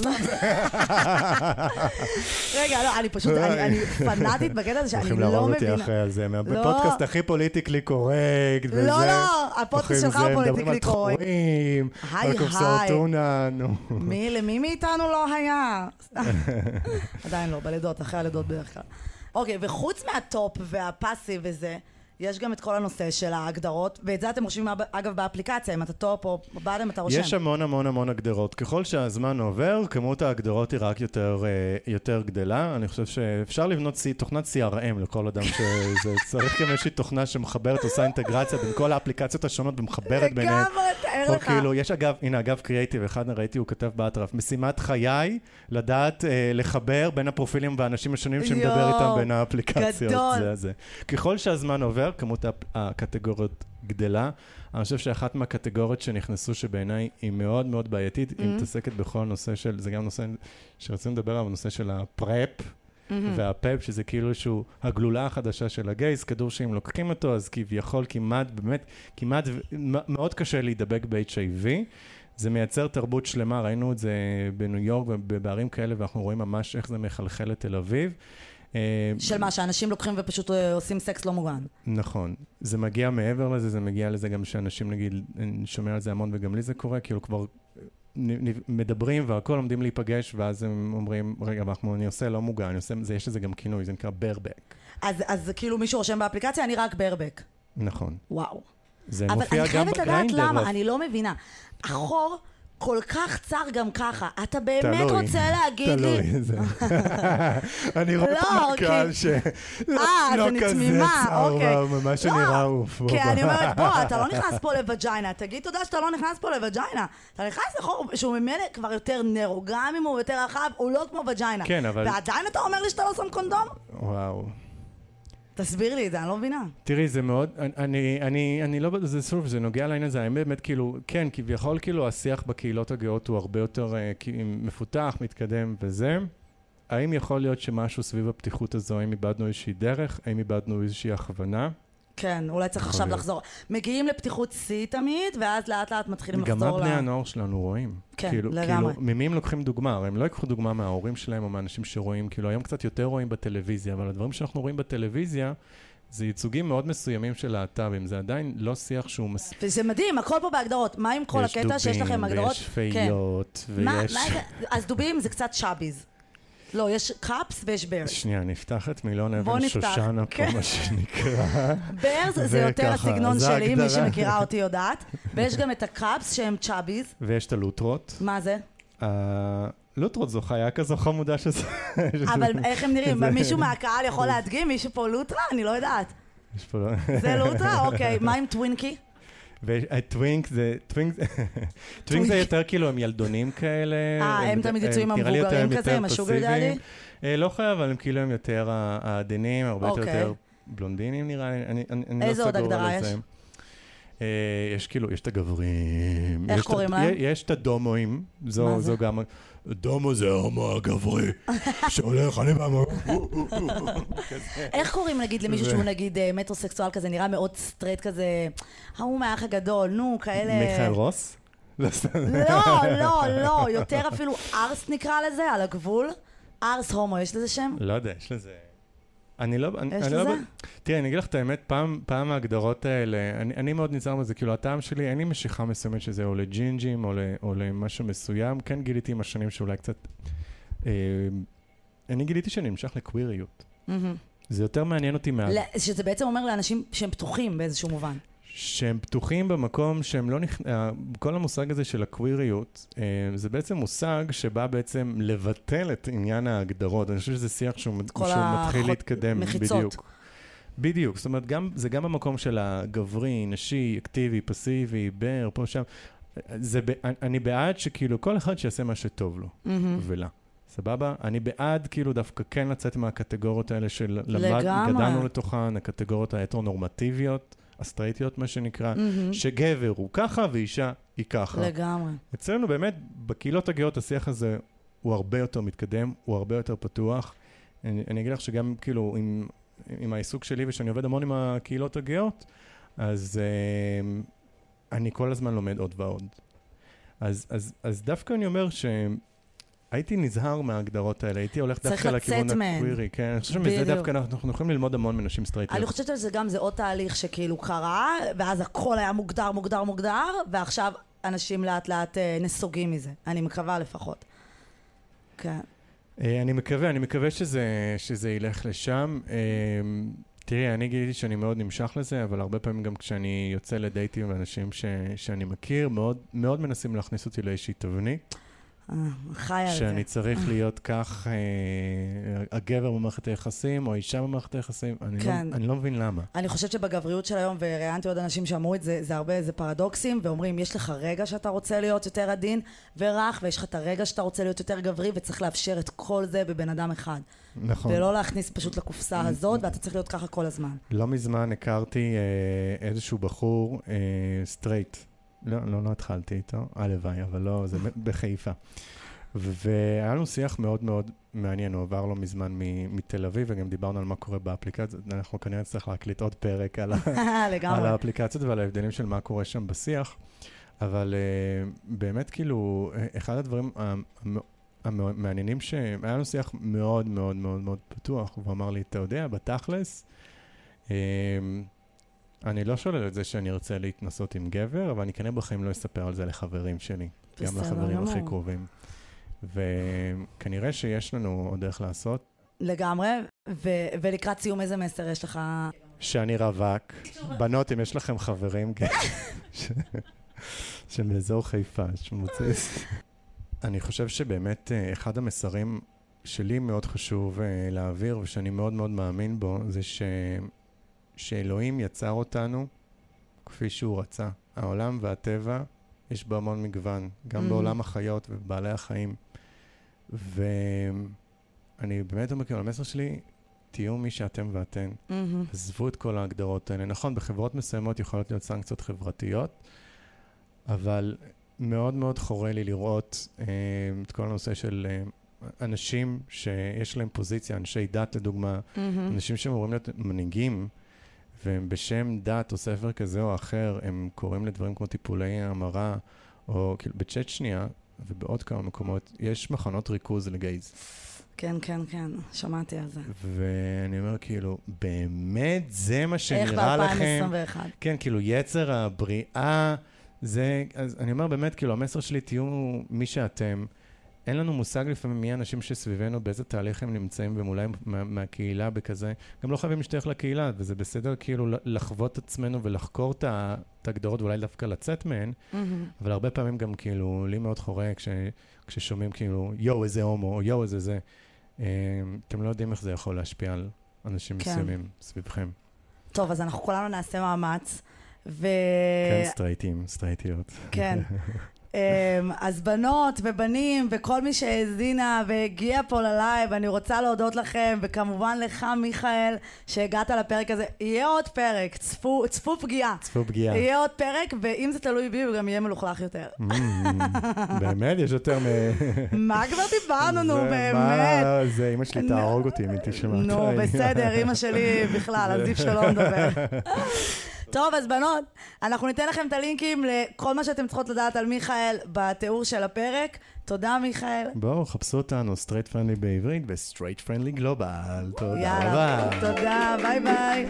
[2.54, 5.26] רגע, לא, אני פשוט, אני פנאטית בקטע הזה שאני לא מבינה.
[5.26, 8.86] הולכים להרוג אותי אחרי על זה, בפודקאסט הכי politically correct, וזה.
[8.86, 11.20] לא, לא, הפודקאסט שלך הוא politically correct.
[11.20, 13.68] מדברים על קופסאות טונה, נו.
[13.90, 15.86] מי, למי מאיתנו לא היה?
[17.24, 18.82] עדיין לא, בלידות, אחרי הלידות בדרך כלל.
[19.34, 21.76] אוקיי, וחוץ מה top וה passive וזה,
[22.20, 25.92] יש גם את כל הנושא של ההגדרות, ואת זה אתם רושמים אגב באפליקציה, אם אתה
[25.92, 27.20] top או bottom אתה רושם.
[27.20, 28.54] יש המון המון המון הגדרות.
[28.54, 31.48] ככל שהזמן עובר, כמות ההגדרות היא רק יותר, אה,
[31.86, 32.76] יותר גדלה.
[32.76, 38.04] אני חושב שאפשר לבנות תוכנת CRM לכל אדם שזה צריך גם איזושהי תוכנה שמחברת, עושה
[38.04, 40.64] אינטגרציה בין כל האפליקציות השונות ומחברת ביניהן.
[40.64, 41.44] לגמרי, תאר לך.
[41.44, 45.38] כאילו, יש אגב, הנה, אגב קריאייטיב, אחד ראיתי, הוא כתב באטרף, משימת חיי,
[45.68, 50.12] לדעת אה, לחבר בין הפרופילים והאנשים השונים שמדבר איתם בין האפליקציות.
[50.12, 50.38] גדול.
[50.38, 50.72] זה, זה.
[51.08, 52.44] ככל שהזמן עובר, כמות
[52.74, 54.30] הקטגוריות גדלה.
[54.74, 58.56] אני חושב שאחת מהקטגוריות שנכנסו, שבעיניי היא מאוד מאוד בעייתית, היא Mhm.
[58.56, 60.26] מתעסקת בכל נושא של, זה גם נושא
[60.78, 62.50] שרצינו לדבר עליו, הנושא של הפרפ.
[63.10, 63.32] מהמם.
[63.36, 68.50] והפאפ, שזה כאילו שהוא הגלולה החדשה של הגייז, כדור שאם לוקחים אותו, אז כביכול כמעט,
[68.50, 68.84] באמת,
[69.16, 69.48] כמעט,
[70.08, 71.66] מאוד קשה להידבק ב-HIV.
[72.36, 74.12] זה מייצר תרבות שלמה, ראינו את זה
[74.56, 78.14] בניו יורק ובערים כאלה, ואנחנו רואים ממש איך זה מחלחל לתל אביב.
[78.74, 81.62] אה, של מה, שאנשים לוקחים ופשוט אה, עושים סקס לא מוגן.
[81.86, 82.34] נכון.
[82.60, 86.30] זה מגיע מעבר לזה, זה מגיע לזה גם שאנשים, נגיד, אני שומע על זה המון
[86.32, 87.44] וגם לי זה קורה, כאילו כבר
[88.68, 92.76] מדברים והכל עומדים להיפגש, ואז הם אומרים, רגע, אבל אנחנו, אני עושה לא מוגן, אני
[92.76, 94.74] עושה, זה, יש לזה גם כינוי, זה נקרא ברבק.
[95.02, 97.42] אז, אז כאילו מישהו רושם באפליקציה, אני רק ברבק.
[97.76, 98.16] נכון.
[98.30, 98.62] וואו.
[99.08, 100.48] זה אבל מופיע אני גם חייבת לדעת בגריינדר.
[100.48, 101.34] למה, אני לא מבינה.
[101.84, 102.38] החור
[102.78, 104.28] כל כך צר גם ככה.
[104.42, 105.96] אתה באמת תלוי, רוצה להגיד לי...
[105.96, 106.56] תלוי, זה.
[108.02, 109.26] אני רואה לא, מהקהל כי- ש...
[109.26, 109.38] אה,
[110.32, 111.74] אז לא אני כזה תמימה, צר, אוקיי.
[112.04, 113.02] לא, שנראה עוף.
[113.08, 116.50] כי אני אומרת, בוא, אתה לא נכנס פה לווג'יינה, תגיד תודה שאתה לא נכנס פה
[116.50, 117.06] לווג'יינה.
[117.34, 121.04] אתה נכנס לחור שהוא ממילא כבר יותר נרו, גם אם הוא יותר רחב, הוא לא
[121.10, 121.64] כמו וג'יינה.
[121.64, 123.64] כן, אבל- ועדיין אתה אומר לי שאתה לא שם קונדום?
[124.00, 124.42] וואו.
[125.58, 126.62] תסביר לי את זה, אני לא מבינה.
[126.84, 130.60] תראי, זה מאוד, אני, אני, אני לא, זה שוב, זה נוגע לעניין הזה, האמת באמת
[130.60, 134.12] כאילו, כן, כביכול כאילו השיח בקהילות הגאות הוא הרבה יותר אה,
[134.44, 136.18] מפותח, מתקדם וזה.
[136.90, 141.70] האם יכול להיות שמשהו סביב הפתיחות הזו, האם איבדנו איזושהי דרך, האם איבדנו איזושהי הכוונה?
[142.16, 143.18] כן, אולי צריך עכשיו להיות.
[143.18, 143.42] לחזור.
[143.70, 146.98] מגיעים לפתיחות שיא תמיד, ואז לאט לאט מתחילים גם לחזור מה בני ל...
[146.98, 147.94] הנוער שלנו רואים.
[148.18, 148.94] כן, כאילו, לגמרי.
[148.94, 149.94] כאילו, ממי הם לוקחים דוגמה?
[149.94, 153.28] הרי הם לא ייקחו דוגמה מההורים שלהם או מהאנשים שרואים, כאילו היום קצת יותר רואים
[153.28, 155.52] בטלוויזיה, אבל הדברים שאנחנו רואים בטלוויזיה,
[156.10, 159.58] זה ייצוגים מאוד מסוימים של להט"בים, זה עדיין לא שיח שהוא מספיק.
[159.62, 160.98] וזה מדהים, הכל פה בהגדרות.
[160.98, 162.48] מה עם כל הקטע שיש לכם הגדרות?
[162.48, 164.14] ויש פיות, מה, ויש...
[164.14, 164.40] מה זה?
[164.70, 166.06] אז דובים זה קצת chubbies.
[166.74, 168.10] לא, יש cubs ויש bears.
[168.10, 170.50] שנייה, נפתח את מילון אבן שושנה פה, כן.
[170.54, 171.74] מה שנקרא.
[172.02, 173.88] bears זה יותר הסגנון שלי, מי.
[173.88, 175.04] שמכירה אותי יודעת.
[175.34, 177.06] ויש גם את ה cubs שהם chubbies.
[177.20, 178.14] ויש את הלוטרות.
[178.20, 178.56] מה זה?
[179.96, 181.62] הלוטרות זו חיה כזו חמודה שזה...
[182.34, 183.24] אבל איך הם נראים?
[183.24, 184.68] מישהו מהקהל יכול להדגים?
[184.68, 185.42] מישהו פה לוטרה?
[185.52, 186.12] אני לא יודעת.
[186.74, 186.90] לא...
[187.20, 187.86] זה לוטרה?
[187.86, 188.18] אוקיי.
[188.20, 188.96] מה עם twinkie?
[189.64, 191.22] ו twink זה, twink זה,
[192.04, 193.96] twink זה יותר כאילו הם ילדונים כאלה.
[194.20, 196.40] אה, הם תמיד יצאו עם המבוגרים כזה, עם ה sugar.
[196.40, 196.78] daddy?
[197.24, 200.24] אה, לא חייב, אבל הם כאילו הם יותר העדינים, הרבה יותר אוקיי.
[200.66, 203.08] בלונדינים נראה לי, אני אני- אני לא איזה עוד סגור הגדרה על יש?
[204.22, 204.26] אה,
[204.76, 206.46] יש כאילו, יש את הגברים.
[206.48, 207.14] איך קוראים להם?
[207.16, 208.86] יש את הדומואים, זו זה?
[208.86, 209.18] זו גם...
[209.66, 211.32] דומו זה ההומו הגברי,
[211.88, 212.68] שהולך, אני בא...
[214.72, 218.48] איך קוראים נגיד למישהו שהוא נגיד אה, מטרוסקסואל כזה, נראה מאוד סטרייט כזה,
[218.96, 220.58] ההוא מהאח הגדול, נו, כאלה...
[220.58, 221.36] מיכאל רוס?
[221.78, 221.88] לא.
[222.54, 226.08] לא, לא, לא, יותר אפילו ארס נקרא לזה, על הגבול.
[226.62, 227.76] ארס הומו, יש לזה שם?
[227.80, 228.50] לא יודע, יש לזה...
[229.40, 229.70] אני לא...
[229.78, 230.30] אני- יש אני לא לזה?
[230.30, 234.16] ב- תראה, אני אגיד לך את האמת, פעם, פעם ההגדרות האלה, אני, אני מאוד נזהר
[234.16, 238.04] בזה, כאילו הטעם שלי, אין לי משיכה מסוימת שזה או לג'ינג'ים או, ל, או למשהו
[238.04, 240.08] מסוים, כן גיליתי עם השנים שאולי קצת...
[240.86, 240.92] אה,
[242.10, 243.64] אני גיליתי שאני נמשך לקוויריות.
[243.88, 244.14] מהמם.
[244.48, 245.48] זה יותר מעניין אותי מה...
[245.78, 248.16] שזה בעצם אומר לאנשים שהם פתוחים באיזשהו מובן.
[248.54, 250.60] שהם פתוחים במקום שהם לא נכ...
[250.66, 253.02] אה, כל המושג הזה של הקוויריות, אה,
[253.34, 257.10] זה בעצם מושג שבא בעצם לבטל את עניין ההגדרות.
[257.10, 258.36] אני חושב שזה שיח שהוא, כל שהוא
[258.66, 259.40] מתחיל החוט- להתקדם.
[259.40, 259.76] מחיצות.
[259.78, 260.04] בדיוק.
[260.78, 265.82] בדיוק, זאת אומרת, גם, זה גם במקום של הגברי, נשי, אקטיבי, פסיבי, בר, פה, שם.
[266.56, 266.92] זה, ב-
[267.22, 269.98] אני בעד שכאילו כל אחד שיעשה מה שטוב לו מהמם.
[270.00, 270.28] ולה.
[270.68, 271.14] סבבה?
[271.24, 274.92] אני בעד כאילו דווקא כן לצאת מהקטגוריות האלה של למד, לגמרי.
[274.92, 279.32] גדלנו לתוכן, הקטגוריות ההטרונורמטיביות, הסטרייטיות מה שנקרא, מהמם.
[279.32, 281.60] שגבר הוא ככה ואישה היא ככה.
[281.60, 282.12] לגמרי.
[282.34, 282.94] אצלנו באמת,
[283.26, 284.58] בקהילות הגאות השיח הזה
[285.02, 287.34] הוא הרבה יותר מתקדם, הוא הרבה יותר פתוח.
[287.84, 289.46] אני, אני אגיד לך שגם כאילו עם,
[289.98, 292.44] עם העיסוק שלי ושאני עובד המון עם הקהילות הגאות,
[292.96, 294.20] אז אה,
[294.92, 296.22] אני כל הזמן לומד עוד ועוד.
[297.20, 298.68] אז, אז, אז דווקא אני אומר
[299.90, 302.62] שהייתי נזהר מההגדרות האלה, הייתי הולך דווקא לכיוון.
[302.62, 303.22] הקווירי, כן?
[303.32, 303.84] אני חושב שמזה.
[303.84, 305.78] דווקא אנחנו, יכולים ללמוד המון מנשים סטרייטיות.
[305.78, 310.32] אני חושבת שזה גם, זה עוד תהליך שכאילו קרה, ואז הכל היה מוגדר, מוגדר, מוגדר,
[310.50, 310.92] ועכשיו
[311.24, 313.10] אנשים לאט לאט אה, נסוגים מזה.
[313.26, 314.24] אני מקווה לפחות.
[315.38, 315.60] כן.
[316.20, 319.20] אה, אני מקווה, אני מקווה שזה, שזה ילך לשם.
[319.30, 319.36] אה,
[320.44, 324.36] תראי, אני גיליתי שאני מאוד נמשך לזה, אבל הרבה פעמים גם כשאני יוצא לדייטים עם
[324.36, 324.84] אנשים ש,
[325.16, 328.34] שאני מכיר, מאוד, מאוד מנסים להכניס אותי לאיזושהי תבנית.
[328.92, 328.96] אה,
[329.32, 329.76] חי על זה.
[329.76, 335.48] שאני צריך להיות כך, אה, הגבר במערכת היחסים, או האישה במערכת היחסים, אני, כן.
[335.48, 336.22] לא, אני לא מבין למה.
[336.34, 340.20] אני חושבת שבגבריות של היום, וראיינתי עוד אנשים שאמרו את זה, זה הרבה איזה פרדוקסים,
[340.22, 342.60] ואומרים, יש לך רגע שאתה רוצה להיות יותר עדין
[342.96, 346.44] ורך, ויש לך את הרגע שאתה רוצה להיות יותר גברי, וצריך לאפשר את כל זה
[346.44, 347.20] בבן אדם אחד.
[347.62, 347.92] נכון.
[347.92, 350.76] ולא להכניס פשוט לקופסה הזאת, ואתה צריך להיות ככה כל הזמן.
[350.90, 353.94] לא מזמן הכרתי אה, איזשהו בחור אה,
[354.44, 354.96] סטרייט.
[355.42, 358.50] לא, לא, לא התחלתי איתו, הלוואי, אבל לא, זה בחיפה.
[359.34, 362.52] והיה לנו שיח מאוד מאוד מעניין, הוא עבר לא מזמן
[362.90, 365.02] מתל אביב, וגם דיברנו על מה קורה באפליקציות.
[365.12, 366.92] אנחנו כנראה נצטרך להקליט עוד פרק על,
[367.74, 367.86] על.
[367.86, 370.16] האפליקציות ועל ההבדלים של מה קורה שם בשיח.
[370.80, 374.38] אבל uh, באמת, כאילו, אחד הדברים המ- המ-
[374.84, 380.04] המעניינים, שהיה לנו שיח מאוד מאוד מאוד מאוד פתוח, והוא אמר לי, אתה יודע, בתכלס,
[380.84, 380.90] um,
[382.46, 385.70] אני לא שולל את זה שאני ארצה להתנסות עם גבר, אבל אני כנראה בחיים לא
[385.70, 387.08] אספר על זה לחברים שלי,
[387.42, 388.20] גם בסדר לחברים הכי.
[388.26, 388.66] קרובים.
[389.42, 392.24] וכנראה שיש לנו עוד איך לעשות.
[392.60, 393.08] לגמרי,
[393.48, 393.68] ו-
[394.02, 395.40] ולקראת סיום איזה מסר יש לך?
[396.00, 396.92] שאני רווק.
[397.38, 398.86] בנות, אם יש לכם חברים כן,
[399.52, 399.72] ש-
[400.88, 402.44] שמאזור חיפה, שמוצא...
[403.64, 405.80] אני חושב שבאמת אה, אחד המסרים
[406.24, 410.02] שלי מאוד חשוב אה, להעביר, ושאני מאוד מאוד מאמין בו, זה ש...
[411.18, 412.66] שאלוהים יצר אותנו
[413.46, 414.28] כפי שהוא רצה.
[414.56, 415.62] העולם והטבע,
[416.10, 417.48] יש בו המון מגוון, גם Mhm.
[417.48, 419.14] בעולם החיות ובעלי החיים.
[420.10, 423.20] ואני באמת אומר, כאילו, המסר שלי,
[423.70, 424.90] תהיו מי שאתם ואתן.
[425.08, 425.44] מהמם.
[425.52, 426.84] עזבו את כל ההגדרות האלה.
[426.84, 429.50] נכון, בחברות מסוימות יכולות להיות סנקציות חברתיות,
[430.68, 431.16] אבל
[431.60, 433.44] מאוד מאוד חורה לי לראות אה,
[434.02, 435.02] את כל הנושא של אה,
[435.60, 438.98] אנשים שיש להם פוזיציה, אנשי דת לדוגמה, מהמם.
[439.14, 440.68] אנשים שאמורים להיות מנהיגים,
[441.44, 445.96] והם בשם דת או ספר כזה או אחר, הם קוראים לדברים כמו טיפולי המרה,
[446.48, 447.66] או כאילו בצ'אט שנייה,
[448.06, 450.72] ובעוד כמה מקומות, יש מחנות ריכוז לגייז.
[451.36, 453.00] כן, כן, כן, שמעתי על זה.
[453.22, 457.28] ואני אומר, כאילו, באמת זה מה איך שנראה לכם?
[457.32, 457.58] ב-2021?
[457.80, 459.74] כן, כאילו, יצר הבריאה,
[460.22, 460.64] זה...
[460.74, 462.44] אז אני אומר, באמת, כאילו, המסר שלי, תהיו
[462.90, 463.64] מי שאתם.
[464.28, 468.70] אין לנו מושג לפעמים מי האנשים שסביבנו, באיזה תהליך הם נמצאים, והם אולי מה, מהקהילה
[468.70, 469.12] בכזה.
[469.42, 473.24] גם לא חייבים להשתייך לקהילה, וזה בסדר כאילו לחוות עצמנו ולחקור את
[473.82, 475.84] את ההגדרות, ואולי דווקא לצאת מהן, מהמם.
[476.02, 478.08] אבל הרבה פעמים גם כאילו, לי מאוד חורה כש,
[478.66, 480.98] כששומעים כאילו, יואו, איזה הומו, או יואו, איזה זה.
[481.60, 481.66] אה,
[482.28, 483.68] אתם לא יודעים איך זה יכול להשפיע על
[484.04, 484.50] אנשים כן.
[484.50, 485.50] מסוימים סביבכם.
[486.12, 487.82] טוב, אז אנחנו כולנו נעשה מאמץ.
[488.26, 488.46] ו...
[489.10, 490.52] כן, סטרייטים, סטרייטיות.
[490.70, 490.98] כן.
[491.78, 498.38] אמ, אז בנות ובנים וכל מי שהאזינה והגיע פה ללייב, אני רוצה להודות לכם, וכמובן
[498.44, 500.64] לך, מיכאל, שהגעת לפרק הזה.
[500.80, 502.96] יהיה עוד פרק, צפו, צפו פגיעה.
[503.00, 503.56] צפו פגיעה.
[503.56, 506.26] יהיה עוד פרק, ואם זה תלוי בי, הוא גם יהיה מלוכלך יותר.
[506.40, 506.44] Mm,
[507.60, 507.98] באמת?
[507.98, 508.44] יש יותר מ...
[509.12, 511.26] מה כבר דיברנו, נו, באמת?
[511.56, 512.08] זה, אמא שלי.
[512.08, 513.14] תהרוג אותי אם היא תשמע.
[513.14, 516.28] נו, בסדר, אימא שלי בכלל, עדיף שלא נדבר.
[517.56, 518.24] טוב, אז בנות,
[518.62, 523.18] אנחנו ניתן לכם את הלינקים לכל מה שאתם צריכות לדעת על מיכאל בתיאור של הפרק.
[523.44, 524.26] תודה, מיכאל.
[524.34, 528.12] בואו, חפשו אותנו, Straight Friendly בעברית ו Straight Friendly Global.
[528.16, 529.20] תודה יאללה, רבה.
[529.20, 530.48] תודה, ביי ביי.